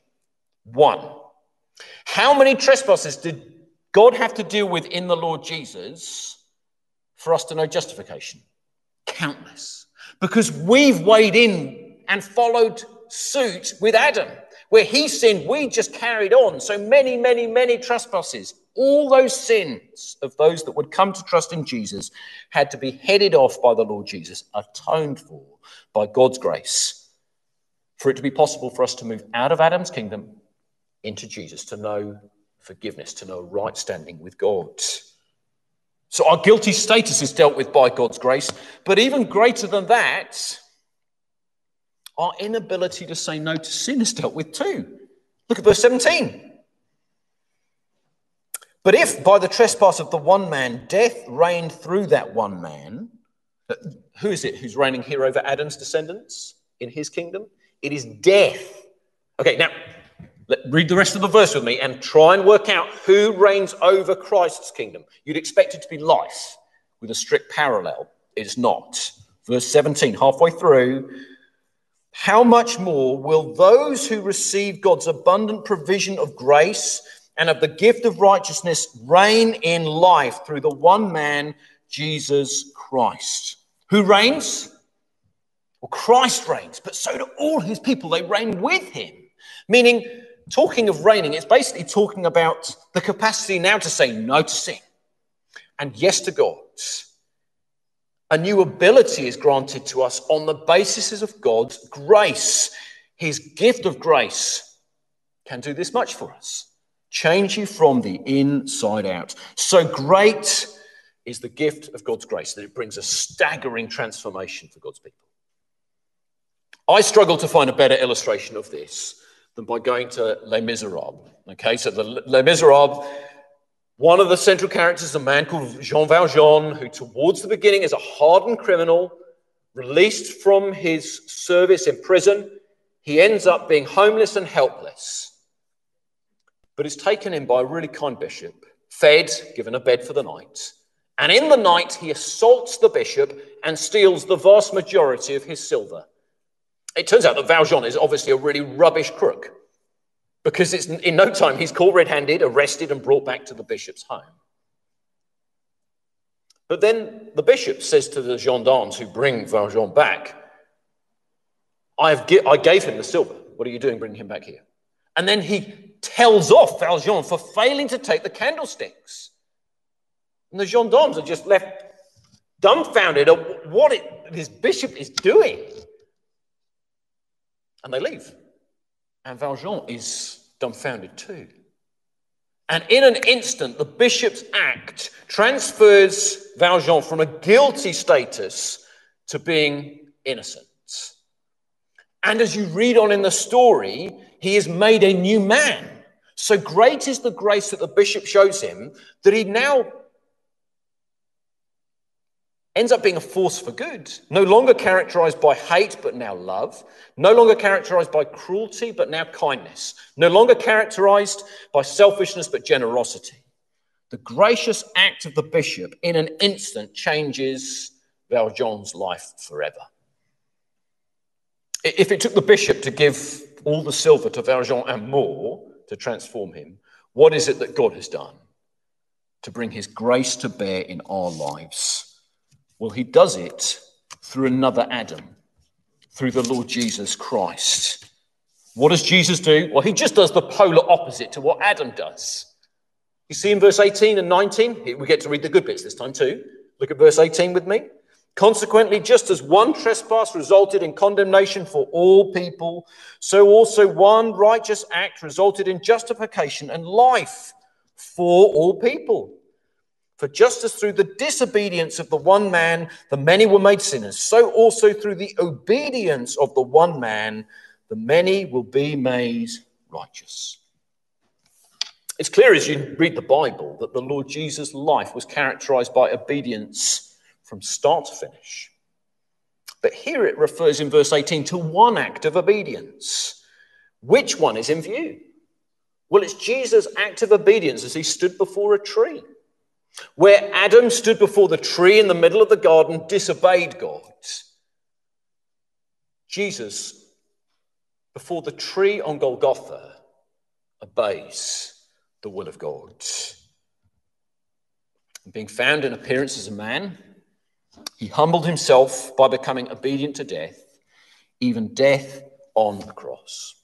[0.65, 1.01] One.
[2.05, 3.53] How many trespasses did
[3.93, 6.45] God have to deal with in the Lord Jesus
[7.17, 8.41] for us to know justification?
[9.07, 9.84] Countless
[10.21, 14.29] because we've weighed in and followed suit with Adam.
[14.71, 16.61] Where he sinned, we just carried on.
[16.61, 21.53] So many, many, many trespasses, all those sins of those that would come to trust
[21.53, 22.11] in Jesus
[22.51, 25.45] had to be headed off by the Lord Jesus, atoned for
[25.93, 27.09] by God's grace,
[27.99, 30.41] for it to be possible for us to move out of Adam's kingdom
[31.05, 32.19] into Jesus, to know
[32.59, 34.81] forgiveness, to know right standing with God.
[36.15, 38.49] So our guilty status is dealt with by God's grace.
[38.85, 40.61] But even greater than that,
[42.17, 45.01] our inability to say no to sin is dealt with too.
[45.49, 46.53] Look at verse 17.
[48.85, 53.09] But if by the trespass of the one man death reigned through that one man,
[54.21, 57.47] who is it who's reigning here over Adam's descendants in his kingdom?
[57.83, 58.87] It is death.
[59.41, 59.71] Okay, now
[60.49, 63.33] let, read the rest of the verse with me and try and work out who
[63.33, 65.05] reigns over Christ's kingdom.
[65.25, 66.57] You'd expect it to be life
[67.01, 68.11] with a strict parallel.
[68.37, 69.11] It's not.
[69.47, 71.11] Verse 17, halfway through.
[72.13, 77.03] How much more will those who receive God's abundant provision of grace
[77.37, 81.55] and of the gift of righteousness reign in life through the one man,
[81.89, 83.57] Jesus Christ?
[83.91, 84.71] Who reigns?
[85.81, 88.11] Well, Christ reigns, but so do all his people.
[88.11, 89.13] They reign with him,
[89.69, 90.07] meaning
[90.51, 94.79] talking of reigning, it's basically talking about the capacity now to say no to sin
[95.79, 96.59] and yes to God.
[98.31, 102.71] A new ability is granted to us on the basis of God's grace.
[103.17, 104.77] His gift of grace
[105.47, 106.69] can do this much for us
[107.15, 109.35] change you from the inside out.
[109.55, 110.67] So great
[111.25, 115.17] is the gift of God's grace that it brings a staggering transformation for God's people.
[116.89, 119.15] I struggle to find a better illustration of this
[119.55, 121.29] than by going to Les Miserables.
[121.49, 123.07] Okay, so the Les Miserables,
[123.97, 127.83] one of the central characters is a man called Jean Valjean, who towards the beginning
[127.83, 129.13] is a hardened criminal,
[129.75, 132.51] released from his service in prison.
[133.03, 135.33] He ends up being homeless and helpless,
[136.77, 138.55] but is taken in by a really kind bishop,
[138.89, 140.73] fed, given a bed for the night.
[141.19, 145.67] And in the night, he assaults the bishop and steals the vast majority of his
[145.67, 146.05] silver.
[146.97, 149.53] It turns out that Valjean is obviously a really rubbish crook.
[150.45, 153.63] Because it's in no time he's caught red handed, arrested, and brought back to the
[153.63, 154.23] bishop's home.
[156.69, 160.35] But then the bishop says to the gendarmes who bring Valjean back,
[161.99, 163.35] I, have I gave him the silver.
[163.57, 164.61] What are you doing bringing him back here?
[165.17, 169.31] And then he tells off Valjean for failing to take the candlesticks.
[170.51, 171.85] And the gendarmes are just left
[172.61, 175.61] dumbfounded at what it, this bishop is doing.
[177.85, 178.35] And they leave.
[179.25, 181.47] And Valjean is dumbfounded too.
[182.69, 188.85] And in an instant, the bishop's act transfers Valjean from a guilty status
[189.29, 190.67] to being innocent.
[192.23, 194.11] And as you read on in the story,
[194.41, 195.91] he is made a new man.
[196.37, 199.93] So great is the grace that the bishop shows him that he now
[202.77, 204.13] ends up being a force for good.
[204.31, 206.83] No longer characterized by hate, but now love.
[207.17, 209.95] No longer characterized by cruelty, but now kindness.
[210.17, 213.37] No longer characterized by selfishness, but generosity.
[214.11, 217.93] The gracious act of the bishop in an instant changes
[218.31, 219.81] Valjean's life forever.
[221.85, 225.97] If it took the bishop to give all the silver to Valjean and more to
[225.97, 226.79] transform him,
[227.13, 228.35] what is it that God has done
[229.43, 232.14] to bring his grace to bear in our lives?
[232.79, 233.81] Well, he does it
[234.23, 235.37] through another Adam,
[236.11, 238.11] through the Lord Jesus Christ.
[238.75, 239.71] What does Jesus do?
[239.73, 242.53] Well, he just does the polar opposite to what Adam does.
[243.29, 245.95] You see in verse 18 and 19, we get to read the good bits this
[245.95, 246.45] time too.
[246.81, 247.83] Look at verse 18 with me.
[248.35, 252.87] Consequently, just as one trespass resulted in condemnation for all people,
[253.21, 257.53] so also one righteous act resulted in justification and life
[257.97, 259.33] for all people.
[260.17, 264.19] For just as through the disobedience of the one man the many were made sinners,
[264.19, 267.47] so also through the obedience of the one man
[267.89, 269.51] the many will be made
[269.91, 270.59] righteous.
[272.19, 276.11] It's clear as you read the Bible that the Lord Jesus' life was characterized by
[276.11, 278.71] obedience from start to finish.
[279.83, 283.43] But here it refers in verse 18 to one act of obedience.
[284.01, 285.21] Which one is in view?
[286.09, 289.23] Well, it's Jesus' act of obedience as he stood before a tree.
[290.15, 294.03] Where Adam stood before the tree in the middle of the garden, disobeyed God.
[296.29, 297.05] Jesus,
[298.13, 299.97] before the tree on Golgotha,
[300.83, 301.75] obeys
[302.23, 303.05] the will of God.
[305.31, 306.99] Being found in appearance as a man,
[307.97, 310.59] he humbled himself by becoming obedient to death,
[311.41, 312.23] even death
[312.55, 313.55] on the cross.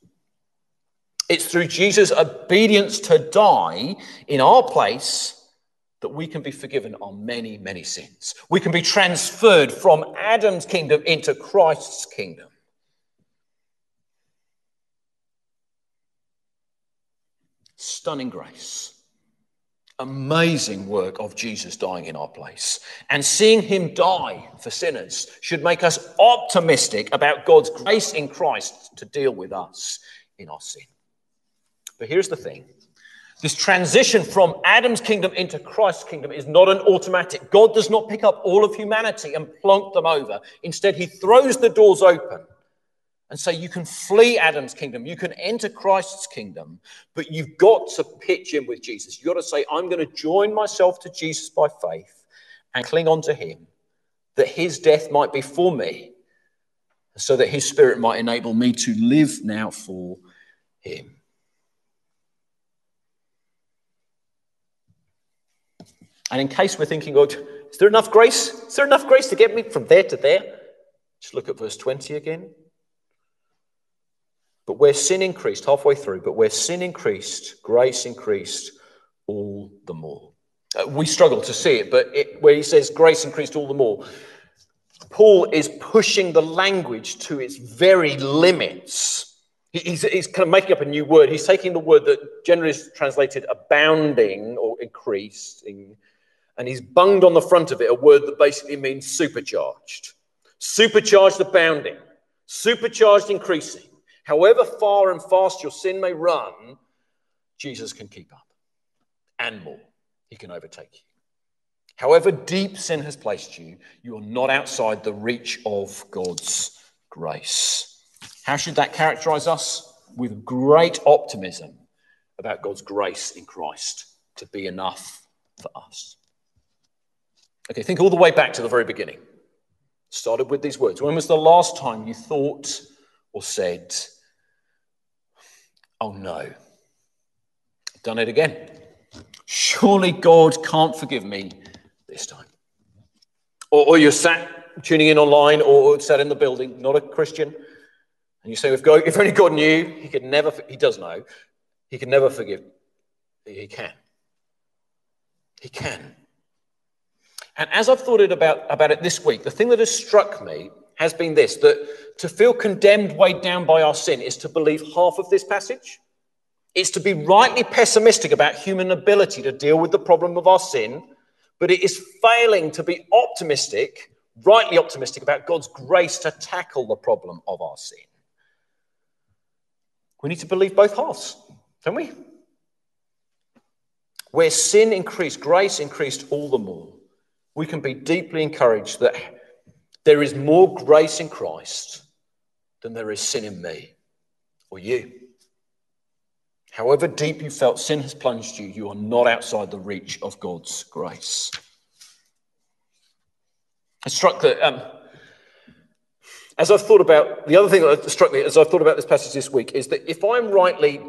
[1.28, 5.39] It's through Jesus' obedience to die in our place
[6.01, 8.35] that we can be forgiven our many, many sins.
[8.49, 12.49] We can be transferred from Adam's kingdom into Christ's kingdom.
[17.77, 18.95] Stunning grace.
[19.99, 22.81] Amazing work of Jesus dying in our place.
[23.11, 28.97] And seeing him die for sinners should make us optimistic about God's grace in Christ
[28.97, 29.99] to deal with us
[30.39, 30.85] in our sin.
[31.99, 32.65] But here's the thing
[33.41, 37.51] this transition from Adam's kingdom into Christ's kingdom is not an automatic.
[37.51, 40.41] God does not pick up all of humanity and plonk them over.
[40.62, 42.41] Instead, he throws the doors open
[43.30, 46.80] and say, You can flee Adam's kingdom, you can enter Christ's kingdom,
[47.14, 49.18] but you've got to pitch in with Jesus.
[49.18, 52.24] You've got to say, I'm going to join myself to Jesus by faith
[52.74, 53.66] and cling on to him,
[54.36, 56.12] that his death might be for me,
[57.16, 60.18] so that his spirit might enable me to live now for
[60.80, 61.20] him.
[66.31, 68.53] And in case we're thinking, oh, is there enough grace?
[68.53, 70.59] Is there enough grace to get me from there to there?
[71.20, 72.51] Just look at verse 20 again.
[74.66, 78.72] But where sin increased, halfway through, but where sin increased, grace increased
[79.26, 80.33] all the more.
[80.78, 83.74] Uh, we struggle to see it, but it, where he says grace increased all the
[83.74, 84.05] more,
[85.11, 89.37] Paul is pushing the language to its very limits.
[89.72, 91.31] He's, he's, kind of making up a new word.
[91.31, 95.97] He's taking the word that generally is translated abounding or increasing
[96.59, 100.13] and he's bunged on the front of it a word that basically means supercharged.
[100.59, 101.97] Supercharged abounding,
[102.47, 103.83] supercharged increasing.
[104.25, 106.77] However far and fast your sin may run,
[107.59, 108.47] Jesus can keep up
[109.39, 109.81] and more.
[110.29, 111.01] He can overtake you.
[111.97, 116.79] However deep sin has placed you, you are not outside the reach of God's
[117.11, 118.03] grace.
[118.45, 119.87] How should that characterize us?
[120.17, 121.79] With great optimism
[122.39, 125.23] about God's grace in Christ to be enough
[125.61, 126.17] for us.
[127.71, 129.18] Okay, think all the way back to the very beginning.
[130.09, 131.01] Started with these words.
[131.01, 132.81] When was the last time you thought
[133.33, 133.95] or said,
[136.01, 136.51] Oh no,
[138.03, 138.71] Done it again.
[139.45, 141.51] Surely God can't forgive me
[142.09, 142.47] this time.
[143.71, 144.49] Or, or you're sat
[144.83, 147.55] tuning in online or sat in the building, not a Christian,
[148.43, 151.25] and you say, if, God, if only God knew, he could never, he does know,
[151.91, 152.62] he can never forgive.
[153.45, 153.93] He can.
[155.61, 156.16] He can.
[157.57, 160.45] And as I've thought it about, about it this week, the thing that has struck
[160.45, 164.49] me has been this that to feel condemned, weighed down by our sin, is to
[164.49, 165.99] believe half of this passage.
[166.75, 170.59] It's to be rightly pessimistic about human ability to deal with the problem of our
[170.59, 171.03] sin,
[171.59, 174.13] but it is failing to be optimistic,
[174.45, 177.99] rightly optimistic about God's grace to tackle the problem of our sin.
[180.23, 181.37] We need to believe both halves,
[181.85, 182.13] don't we?
[184.31, 186.93] Where sin increased, grace increased all the more.
[187.61, 189.15] We can be deeply encouraged that
[190.05, 192.01] there is more grace in Christ
[192.81, 193.91] than there is sin in me
[194.71, 195.13] or you.
[196.71, 200.41] However deep you felt sin has plunged you, you are not outside the reach of
[200.41, 201.51] God's grace.
[204.07, 204.81] I struck that um,
[206.57, 209.05] as I've thought about the other thing that struck me as I've thought about this
[209.05, 211.03] passage this week is that if I'm rightly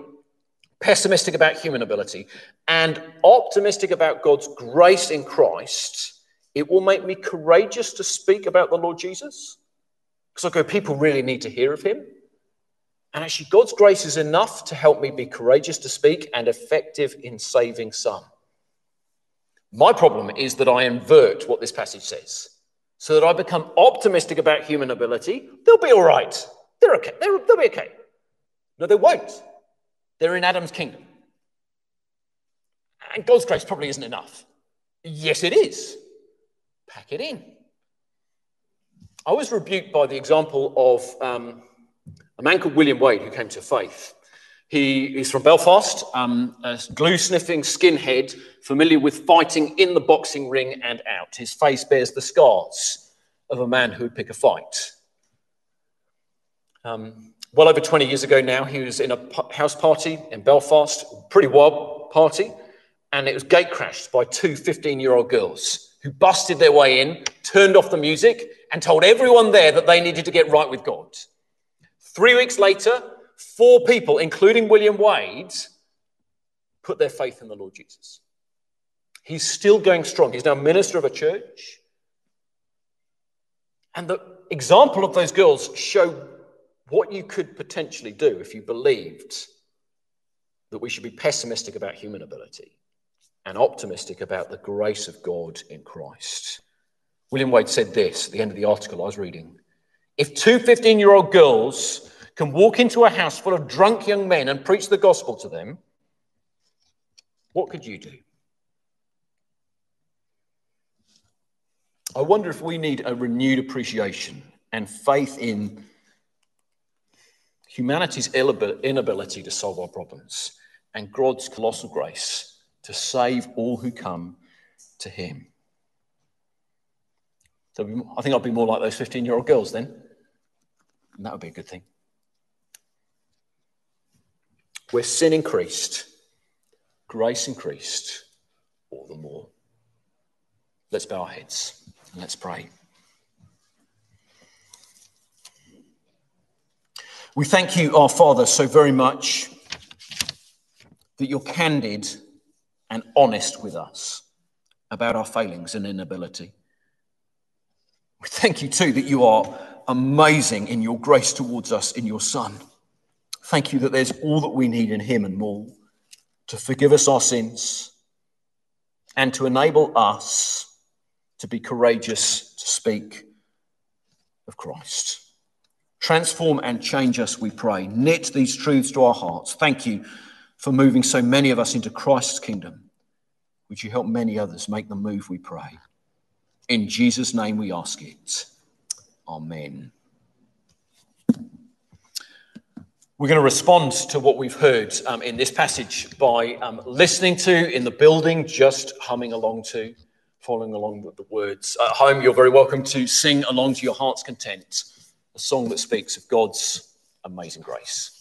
[0.82, 2.28] pessimistic about human ability
[2.68, 6.18] and optimistic about God's grace in Christ,
[6.54, 9.58] it will make me courageous to speak about the Lord Jesus.
[10.34, 12.06] Because I go, people really need to hear of him.
[13.14, 17.16] And actually, God's grace is enough to help me be courageous to speak and effective
[17.24, 18.24] in saving some.
[19.74, 22.50] My problem is that I invert what this passage says
[22.98, 25.50] so that I become optimistic about human ability.
[25.66, 26.48] They'll be all right.
[26.80, 27.14] They're okay.
[27.20, 27.90] they will be okay.
[28.80, 29.32] No, they won't.
[30.20, 31.04] They're in Adam's kingdom.
[33.16, 34.46] And God's grace probably isn't enough.
[35.04, 35.98] Yes, it is.
[36.92, 37.44] Pack it in.
[39.26, 41.22] I was rebuked by the example of.
[41.22, 41.64] Um,
[42.42, 44.16] a man called William Wade who came to faith.
[44.68, 50.50] He is from Belfast, um, a glue sniffing skinhead, familiar with fighting in the boxing
[50.50, 51.36] ring and out.
[51.36, 53.12] His face bears the scars
[53.52, 54.92] of a man who would pick a fight.
[56.84, 59.20] Um, well over 20 years ago now, he was in a
[59.54, 62.52] house party in Belfast, pretty wild party,
[63.14, 67.02] and it was gate crashed by two 15 year old girls who busted their way
[67.02, 70.70] in, turned off the music, and told everyone there that they needed to get right
[70.70, 71.16] with God.
[72.00, 73.02] Three weeks later,
[73.38, 75.54] four people, including William Wade,
[76.84, 78.20] put their faith in the Lord Jesus.
[79.24, 80.34] He's still going strong.
[80.34, 81.78] He's now minister of a church.
[83.94, 86.28] And the example of those girls show
[86.90, 89.48] what you could potentially do if you believed
[90.72, 92.72] that we should be pessimistic about human ability
[93.46, 96.62] and optimistic about the grace of God in Christ.
[97.32, 99.60] William Wade said this at the end of the article I was reading
[100.18, 104.28] if two 15 year old girls can walk into a house full of drunk young
[104.28, 105.78] men and preach the gospel to them,
[107.54, 108.14] what could you do?
[112.16, 115.86] I wonder if we need a renewed appreciation and faith in
[117.68, 120.52] humanity's inability to solve our problems
[120.94, 122.51] and God's colossal grace
[122.84, 124.38] to save all who come
[125.00, 125.48] to Him.
[127.74, 127.84] So
[128.18, 129.94] I think I'll be more like those 15 year old girls then.
[131.16, 131.84] And that would be a good thing.
[134.92, 136.06] Where sin increased,
[137.08, 138.26] grace increased
[138.90, 139.48] all the more.
[140.92, 142.70] Let's bow our heads and let's pray.
[147.34, 149.50] We thank you, our Father, so very much
[151.18, 152.10] that you're candid
[152.92, 154.22] and honest with us
[154.92, 156.52] about our failings and inability.
[158.22, 162.20] We thank you, too, that you are amazing in your grace towards us in your
[162.20, 162.54] Son.
[163.46, 165.66] Thank you that there's all that we need in Him and more
[166.48, 167.92] to forgive us our sins
[169.16, 170.68] and to enable us
[171.40, 173.24] to be courageous to speak
[174.48, 175.22] of Christ.
[176.02, 177.88] Transform and change us, we pray.
[177.88, 179.54] Knit these truths to our hearts.
[179.54, 180.04] Thank you
[180.62, 182.84] for moving so many of us into Christ's kingdom.
[183.70, 185.80] Would you help many others make the move, we pray?
[186.70, 188.46] In Jesus' name we ask it.
[189.28, 189.92] Amen.
[193.18, 197.38] We're going to respond to what we've heard um, in this passage by um, listening
[197.38, 199.96] to in the building, just humming along to,
[200.42, 201.76] following along with the words.
[201.84, 204.84] At home, you're very welcome to sing along to your heart's content,
[205.36, 208.21] a song that speaks of God's amazing grace.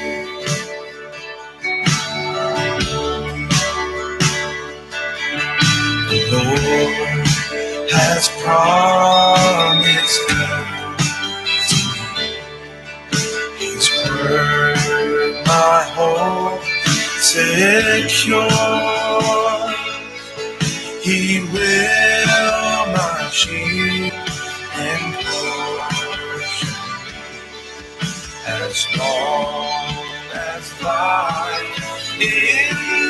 [6.31, 7.27] Lord
[7.91, 10.45] has promised me
[13.59, 14.77] His word,
[15.45, 16.63] my hope
[17.19, 18.47] secure.
[21.03, 21.19] He
[21.51, 24.13] will my shield
[24.75, 26.75] and portion
[28.47, 29.97] as long
[30.33, 33.09] as life endures.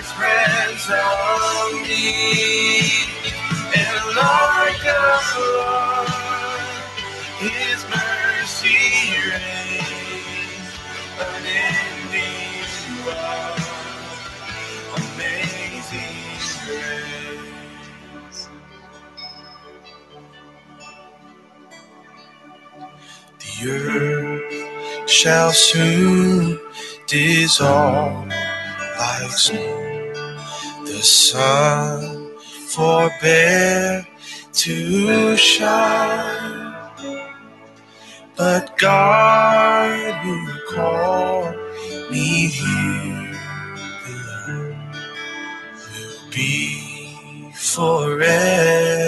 [0.00, 2.86] has ransomed me.
[3.74, 6.08] And like a flood,
[7.40, 8.86] His mercy
[9.28, 10.70] rains,
[11.18, 12.70] unending
[13.06, 13.66] love,
[14.96, 16.18] amazing
[16.64, 18.42] grace.
[23.40, 26.60] The earth shall soon
[27.06, 29.87] dissolve like snow.
[30.98, 32.34] The sun
[32.66, 34.04] forbear
[34.52, 36.74] to shine,
[38.36, 40.36] but God who
[40.74, 41.54] called
[42.10, 43.38] me here.
[45.78, 49.04] Will be forever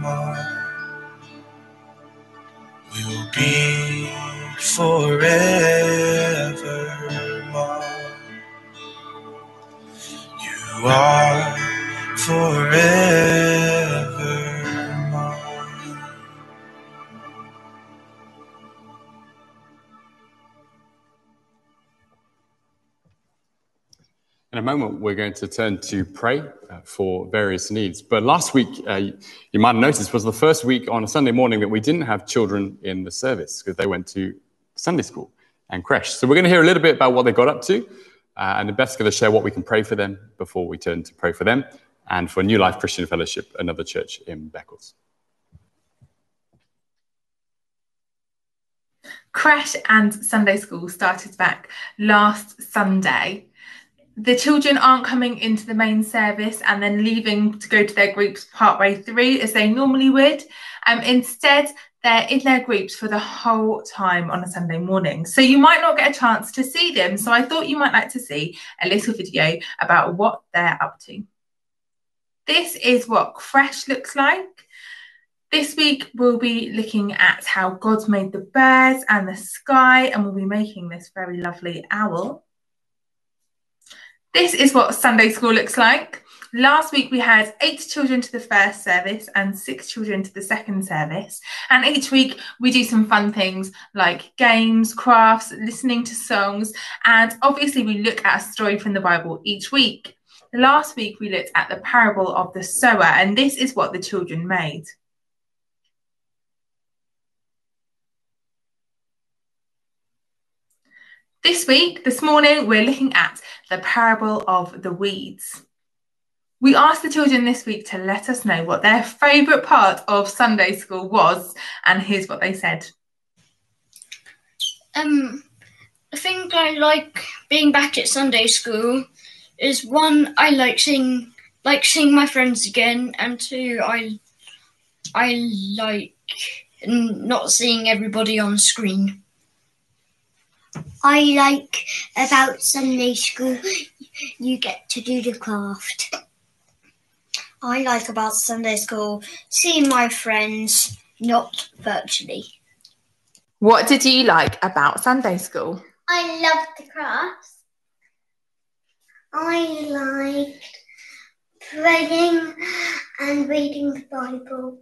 [0.00, 0.64] mine.
[2.94, 4.08] Will be
[4.58, 5.78] forever
[10.78, 11.56] You are
[12.16, 12.68] forever
[15.10, 15.98] mine.
[24.52, 28.00] In a moment, we're going to turn to pray uh, for various needs.
[28.00, 31.32] But last week, uh, you might have noticed, was the first week on a Sunday
[31.32, 34.32] morning that we didn't have children in the service because they went to
[34.76, 35.32] Sunday school
[35.70, 36.10] and creche.
[36.10, 37.84] So we're going to hear a little bit about what they got up to,
[38.38, 41.02] uh, and Beth's going to share what we can pray for them before we turn
[41.02, 41.64] to pray for them
[42.08, 44.94] and for New Life Christian Fellowship, another church in Beccles.
[49.32, 51.68] Creche and Sunday school started back
[51.98, 53.46] last Sunday.
[54.16, 58.12] The children aren't coming into the main service and then leaving to go to their
[58.12, 60.42] groups partway through as they normally would.
[60.86, 61.68] Um, instead,
[62.08, 65.26] they're in their groups for the whole time on a Sunday morning.
[65.26, 67.18] So you might not get a chance to see them.
[67.18, 70.98] So I thought you might like to see a little video about what they're up
[71.00, 71.22] to.
[72.46, 74.46] This is what Creche looks like.
[75.52, 80.24] This week, we'll be looking at how God made the birds and the sky, and
[80.24, 82.46] we'll be making this very lovely owl.
[84.32, 86.24] This is what Sunday school looks like.
[86.54, 90.40] Last week we had eight children to the first service and six children to the
[90.40, 91.42] second service.
[91.68, 96.72] And each week we do some fun things like games, crafts, listening to songs,
[97.04, 100.16] and obviously we look at a story from the Bible each week.
[100.54, 103.98] Last week we looked at the parable of the sower, and this is what the
[103.98, 104.86] children made.
[111.42, 113.40] This week, this morning, we're looking at
[113.70, 115.62] the parable of the weeds.
[116.60, 120.28] We asked the children this week to let us know what their favourite part of
[120.28, 121.54] Sunday school was,
[121.84, 122.90] and here's what they said.
[124.96, 125.44] Um,
[126.12, 129.04] I think I like being back at Sunday school
[129.58, 131.32] is one I like seeing
[131.64, 134.18] like seeing my friends again, and two I
[135.14, 136.14] I like
[136.86, 139.22] not seeing everybody on screen.
[141.04, 141.84] I like
[142.16, 143.58] about Sunday school,
[144.38, 146.14] you get to do the craft.
[147.62, 152.44] I like about Sunday school, seeing my friends, not virtually.
[153.58, 155.82] What did you like about Sunday school?
[156.08, 157.54] I loved the crafts.
[159.32, 160.84] I liked
[161.72, 162.54] praying
[163.20, 164.78] and reading the Bible.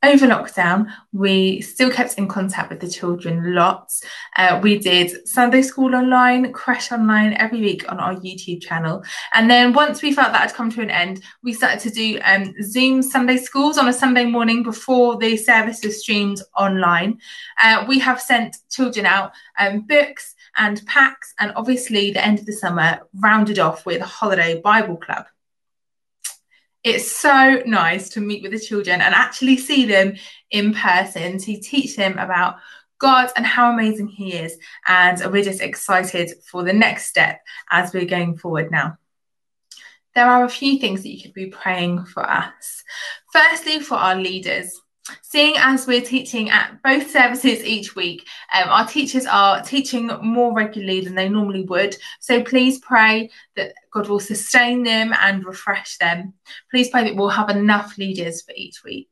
[0.00, 4.04] Over lockdown, we still kept in contact with the children lots.
[4.36, 9.02] Uh, we did Sunday school online, creche online every week on our YouTube channel.
[9.34, 12.20] And then once we felt that had come to an end, we started to do
[12.22, 17.18] um, Zoom Sunday schools on a Sunday morning before the service was streamed online.
[17.60, 22.46] Uh, we have sent children out um, books and packs, and obviously, the end of
[22.46, 25.26] the summer rounded off with a holiday Bible club.
[26.88, 30.14] It's so nice to meet with the children and actually see them
[30.50, 32.56] in person to teach them about
[32.98, 34.56] God and how amazing He is.
[34.86, 38.96] And we're just excited for the next step as we're going forward now.
[40.14, 42.82] There are a few things that you could be praying for us.
[43.34, 44.80] Firstly, for our leaders.
[45.22, 50.54] Seeing as we're teaching at both services each week, um, our teachers are teaching more
[50.54, 51.96] regularly than they normally would.
[52.20, 56.34] So please pray that God will sustain them and refresh them.
[56.70, 59.08] Please pray that we'll have enough leaders for each week.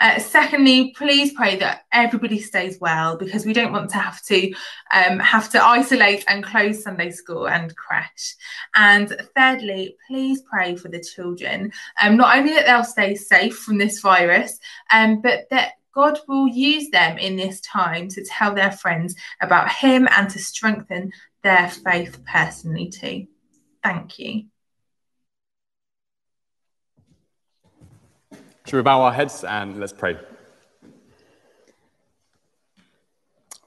[0.00, 4.52] Uh, secondly, please pray that everybody stays well because we don't want to have to
[4.92, 8.36] um, have to isolate and close Sunday school and creche.
[8.74, 13.78] And thirdly, please pray for the children, um, not only that they'll stay safe from
[13.78, 14.58] this virus,
[14.92, 19.70] um, but that God will use them in this time to tell their friends about
[19.72, 21.10] Him and to strengthen
[21.42, 23.26] their faith personally too.
[23.82, 24.44] Thank you.
[28.66, 30.18] Should we bow our heads and let's pray?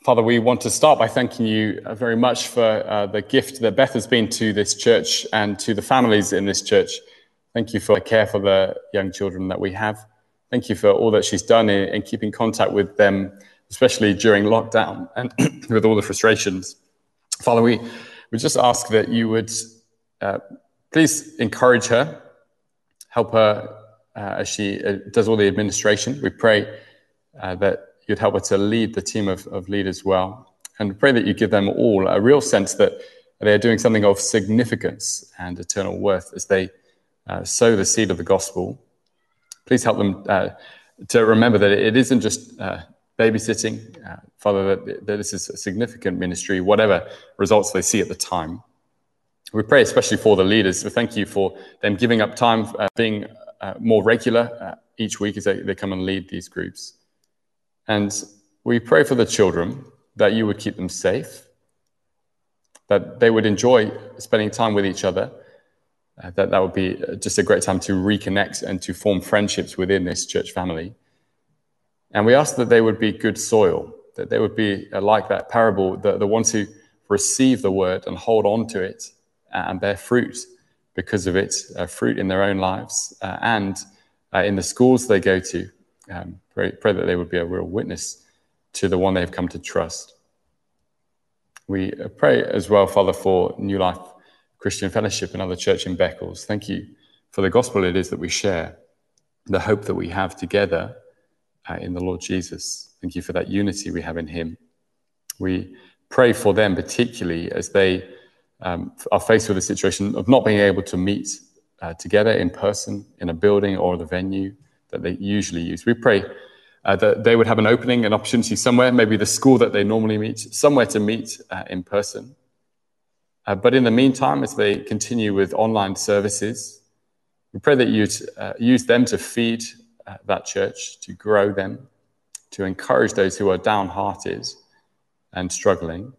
[0.04, 3.62] Father, we want to start by thanking you uh, very much for uh, the gift
[3.62, 6.92] that Beth has been to this church and to the families in this church.
[7.54, 10.06] Thank you for the care for the young children that we have.
[10.52, 13.32] Thank you for all that she's done in, in keeping contact with them,
[13.70, 15.32] especially during lockdown and
[15.70, 16.76] with all the frustrations.
[17.42, 17.80] Father, we,
[18.32, 19.50] we just ask that you would
[20.20, 20.40] uh,
[20.92, 22.22] please encourage her,
[23.08, 23.79] help her
[24.20, 26.20] uh, as she uh, does all the administration.
[26.22, 26.68] We pray
[27.40, 30.54] uh, that you'd help her to lead the team of, of leaders well.
[30.78, 32.94] And pray that you give them all a real sense that
[33.40, 36.70] they are doing something of significance and eternal worth as they
[37.28, 38.82] uh, sow the seed of the gospel.
[39.66, 40.50] Please help them uh,
[41.08, 42.80] to remember that it isn't just uh,
[43.18, 43.80] babysitting,
[44.38, 48.62] Father, that, that this is a significant ministry, whatever results they see at the time.
[49.52, 50.84] We pray especially for the leaders.
[50.84, 53.26] We thank you for them giving up time, uh, being
[53.80, 56.94] more regular uh, each week as they, they come and lead these groups.
[57.88, 58.12] And
[58.64, 59.86] we pray for the children
[60.16, 61.44] that you would keep them safe,
[62.88, 65.32] that they would enjoy spending time with each other,
[66.22, 69.78] uh, that that would be just a great time to reconnect and to form friendships
[69.78, 70.94] within this church family.
[72.12, 75.30] And we ask that they would be good soil, that they would be uh, like
[75.30, 76.66] that parable, the, the ones who
[77.08, 79.04] receive the word and hold on to it
[79.52, 80.38] and bear fruit
[81.00, 83.78] because of it, uh, fruit in their own lives uh, and
[84.34, 85.70] uh, in the schools they go to.
[86.12, 88.26] Um, pray, pray, that they would be a real witness
[88.74, 90.16] to the one they've come to trust.
[91.68, 93.98] We uh, pray as well, Father, for New Life
[94.58, 96.44] Christian Fellowship, another church in Beccles.
[96.44, 96.86] Thank you
[97.32, 98.78] for the gospel it is that we share,
[99.46, 100.98] the hope that we have together
[101.70, 102.94] uh, in the Lord Jesus.
[103.00, 104.58] Thank you for that unity we have in Him.
[105.40, 105.78] We
[106.10, 108.04] pray for them, particularly as they
[108.62, 111.28] um, are faced with a situation of not being able to meet
[111.82, 114.54] uh, together in person in a building or the venue
[114.90, 115.86] that they usually use.
[115.86, 116.24] We pray
[116.86, 119.84] uh, that they would have an opening, an opportunity somewhere, maybe the school that they
[119.84, 122.36] normally meet, somewhere to meet uh, in person.
[123.46, 126.80] Uh, but in the meantime, as they continue with online services,
[127.54, 129.64] We pray that you'd uh, use them to feed
[130.06, 131.88] uh, that church, to grow them,
[132.52, 134.48] to encourage those who are downhearted
[135.34, 136.14] and struggling.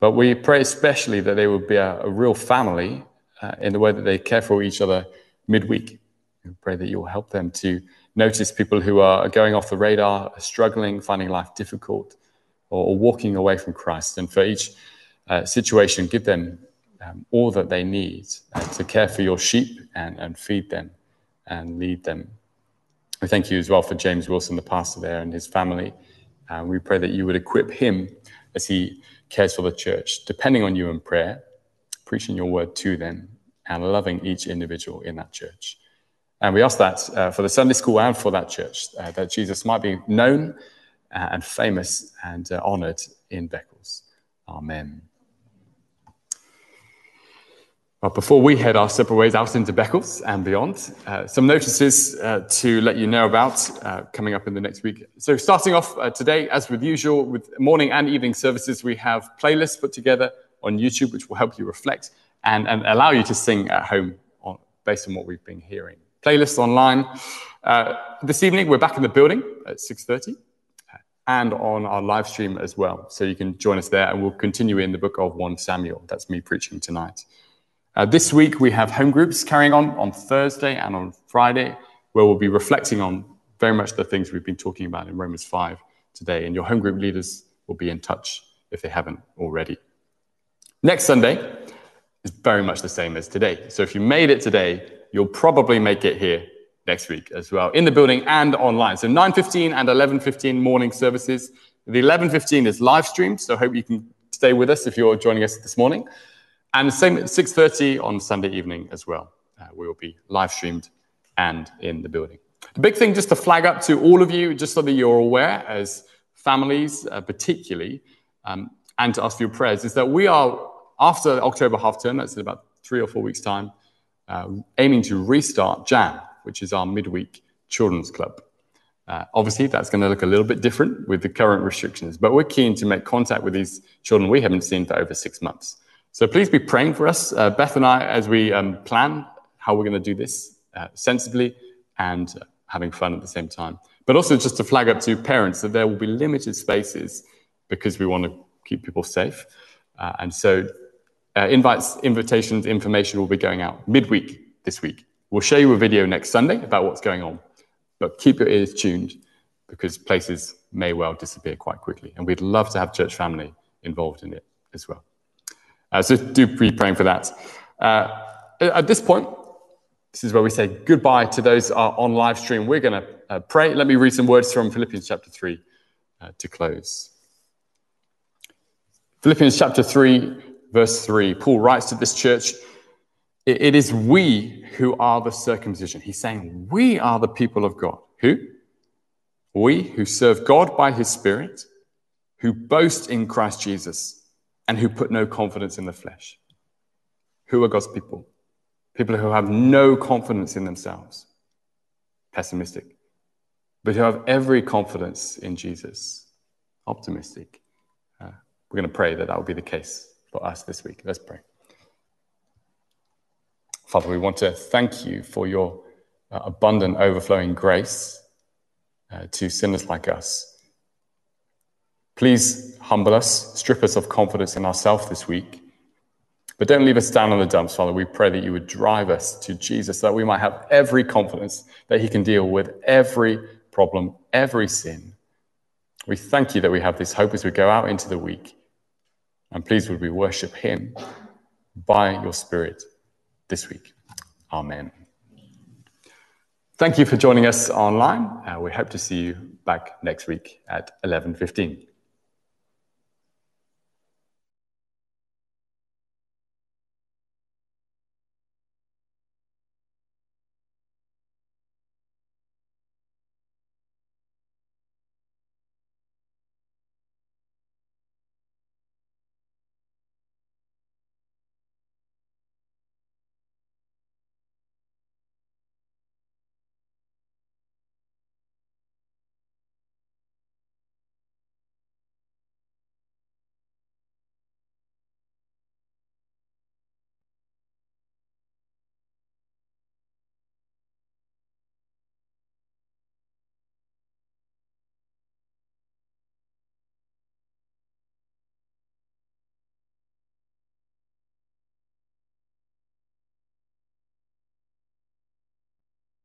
[0.00, 3.04] But we pray especially that they would be a, a real family
[3.42, 5.06] uh, in the way that they care for each other
[5.46, 5.98] midweek.
[6.44, 7.80] We pray that you'll help them to
[8.16, 12.16] notice people who are going off the radar, struggling, finding life difficult,
[12.70, 14.16] or, or walking away from Christ.
[14.18, 14.70] And for each
[15.28, 16.58] uh, situation, give them
[17.04, 20.90] um, all that they need uh, to care for your sheep and, and feed them
[21.46, 22.30] and lead them.
[23.20, 25.92] We thank you as well for James Wilson, the pastor there, and his family.
[26.48, 28.08] Uh, we pray that you would equip him
[28.54, 31.44] as he cares for the church, depending on you in prayer,
[32.04, 33.28] preaching your word to them,
[33.66, 35.78] and loving each individual in that church.
[36.40, 39.30] And we ask that uh, for the Sunday school and for that church, uh, that
[39.30, 40.54] Jesus might be known
[41.14, 43.00] uh, and famous and uh, honored
[43.30, 44.02] in Beccles.
[44.48, 45.09] Amen.
[48.02, 52.18] Well, before we head our separate ways out into Beccles and beyond, uh, some notices
[52.18, 55.04] uh, to let you know about uh, coming up in the next week.
[55.18, 59.28] So, starting off uh, today, as with usual, with morning and evening services, we have
[59.38, 60.32] playlists put together
[60.62, 64.14] on YouTube, which will help you reflect and, and allow you to sing at home
[64.40, 65.96] on, based on what we've been hearing.
[66.22, 67.04] Playlists online.
[67.62, 70.36] Uh, this evening, we're back in the building at 6.30
[71.26, 73.10] and on our live stream as well.
[73.10, 76.02] So you can join us there, and we'll continue in the book of 1 Samuel.
[76.06, 77.26] That's me preaching tonight.
[78.00, 81.76] Uh, this week we have home groups carrying on on Thursday and on Friday,
[82.12, 83.26] where we'll be reflecting on
[83.58, 85.76] very much the things we've been talking about in Romans 5
[86.14, 86.46] today.
[86.46, 89.76] And your home group leaders will be in touch if they haven't already.
[90.82, 91.34] Next Sunday
[92.24, 93.68] is very much the same as today.
[93.68, 96.46] So if you made it today, you'll probably make it here
[96.86, 98.96] next week as well in the building and online.
[98.96, 101.52] So 9:15 and 11:15 morning services.
[101.86, 105.44] The 11:15 is live streamed, so hope you can stay with us if you're joining
[105.44, 106.08] us this morning.
[106.72, 109.32] And same at 6.30 on Sunday evening as well.
[109.60, 110.88] Uh, we will be live streamed
[111.36, 112.38] and in the building.
[112.74, 115.18] The big thing just to flag up to all of you, just so that you're
[115.18, 116.04] aware as
[116.34, 118.02] families uh, particularly,
[118.44, 122.18] um, and to ask for your prayers, is that we are, after October half term,
[122.18, 123.72] that's in about three or four weeks' time,
[124.28, 124.48] uh,
[124.78, 128.40] aiming to restart JAM, which is our midweek children's club.
[129.08, 132.32] Uh, obviously, that's going to look a little bit different with the current restrictions, but
[132.32, 135.78] we're keen to make contact with these children we haven't seen for over six months.
[136.12, 139.24] So please be praying for us, uh, Beth and I, as we um, plan
[139.58, 141.54] how we're going to do this uh, sensibly
[141.98, 143.78] and uh, having fun at the same time.
[144.06, 147.22] But also just to flag up to parents that there will be limited spaces
[147.68, 149.46] because we want to keep people safe.
[149.98, 150.66] Uh, and so
[151.36, 155.04] uh, invites, invitations, information will be going out midweek this week.
[155.30, 157.38] We'll show you a video next Sunday about what's going on,
[158.00, 159.12] but keep your ears tuned
[159.68, 162.12] because places may well disappear quite quickly.
[162.16, 163.54] And we'd love to have church family
[163.84, 164.44] involved in it
[164.74, 165.04] as well.
[165.92, 167.30] Uh, so do be praying for that.
[167.80, 168.22] Uh,
[168.60, 169.28] at this point,
[170.12, 172.66] this is where we say goodbye to those on live stream.
[172.66, 173.74] We're going to uh, pray.
[173.74, 175.60] Let me read some words from Philippians chapter 3
[176.20, 177.10] uh, to close.
[179.22, 181.34] Philippians chapter 3, verse 3.
[181.34, 182.52] Paul writes to this church
[183.46, 186.00] it, it is we who are the circumcision.
[186.00, 187.98] He's saying we are the people of God.
[188.20, 188.38] Who?
[189.54, 191.64] We who serve God by his Spirit,
[192.38, 194.19] who boast in Christ Jesus
[194.70, 196.38] and who put no confidence in the flesh.
[197.46, 198.28] Who are God's people?
[198.94, 201.26] People who have no confidence in themselves,
[202.32, 202.96] pessimistic,
[203.82, 206.24] but who have every confidence in Jesus,
[206.86, 207.60] optimistic.
[208.20, 208.30] Uh,
[208.70, 211.02] we're going to pray that that will be the case for us this week.
[211.04, 211.40] Let's pray.
[213.88, 215.82] Father, we want to thank you for your
[216.30, 218.22] uh, abundant, overflowing grace
[219.10, 220.49] uh, to sinners like us.
[222.20, 225.62] Please humble us, strip us of confidence in ourselves this week.
[226.58, 227.92] But don't leave us down on the dumps, Father.
[227.92, 231.02] We pray that you would drive us to Jesus so that we might have every
[231.02, 233.38] confidence that he can deal with every
[233.70, 235.14] problem, every sin.
[236.06, 238.54] We thank you that we have this hope as we go out into the week.
[239.50, 240.94] And please would we worship him
[241.86, 242.82] by your Spirit
[243.48, 243.94] this week.
[244.52, 244.92] Amen.
[246.76, 248.24] Thank you for joining us online.
[248.46, 251.86] Uh, we hope to see you back next week at 11:15.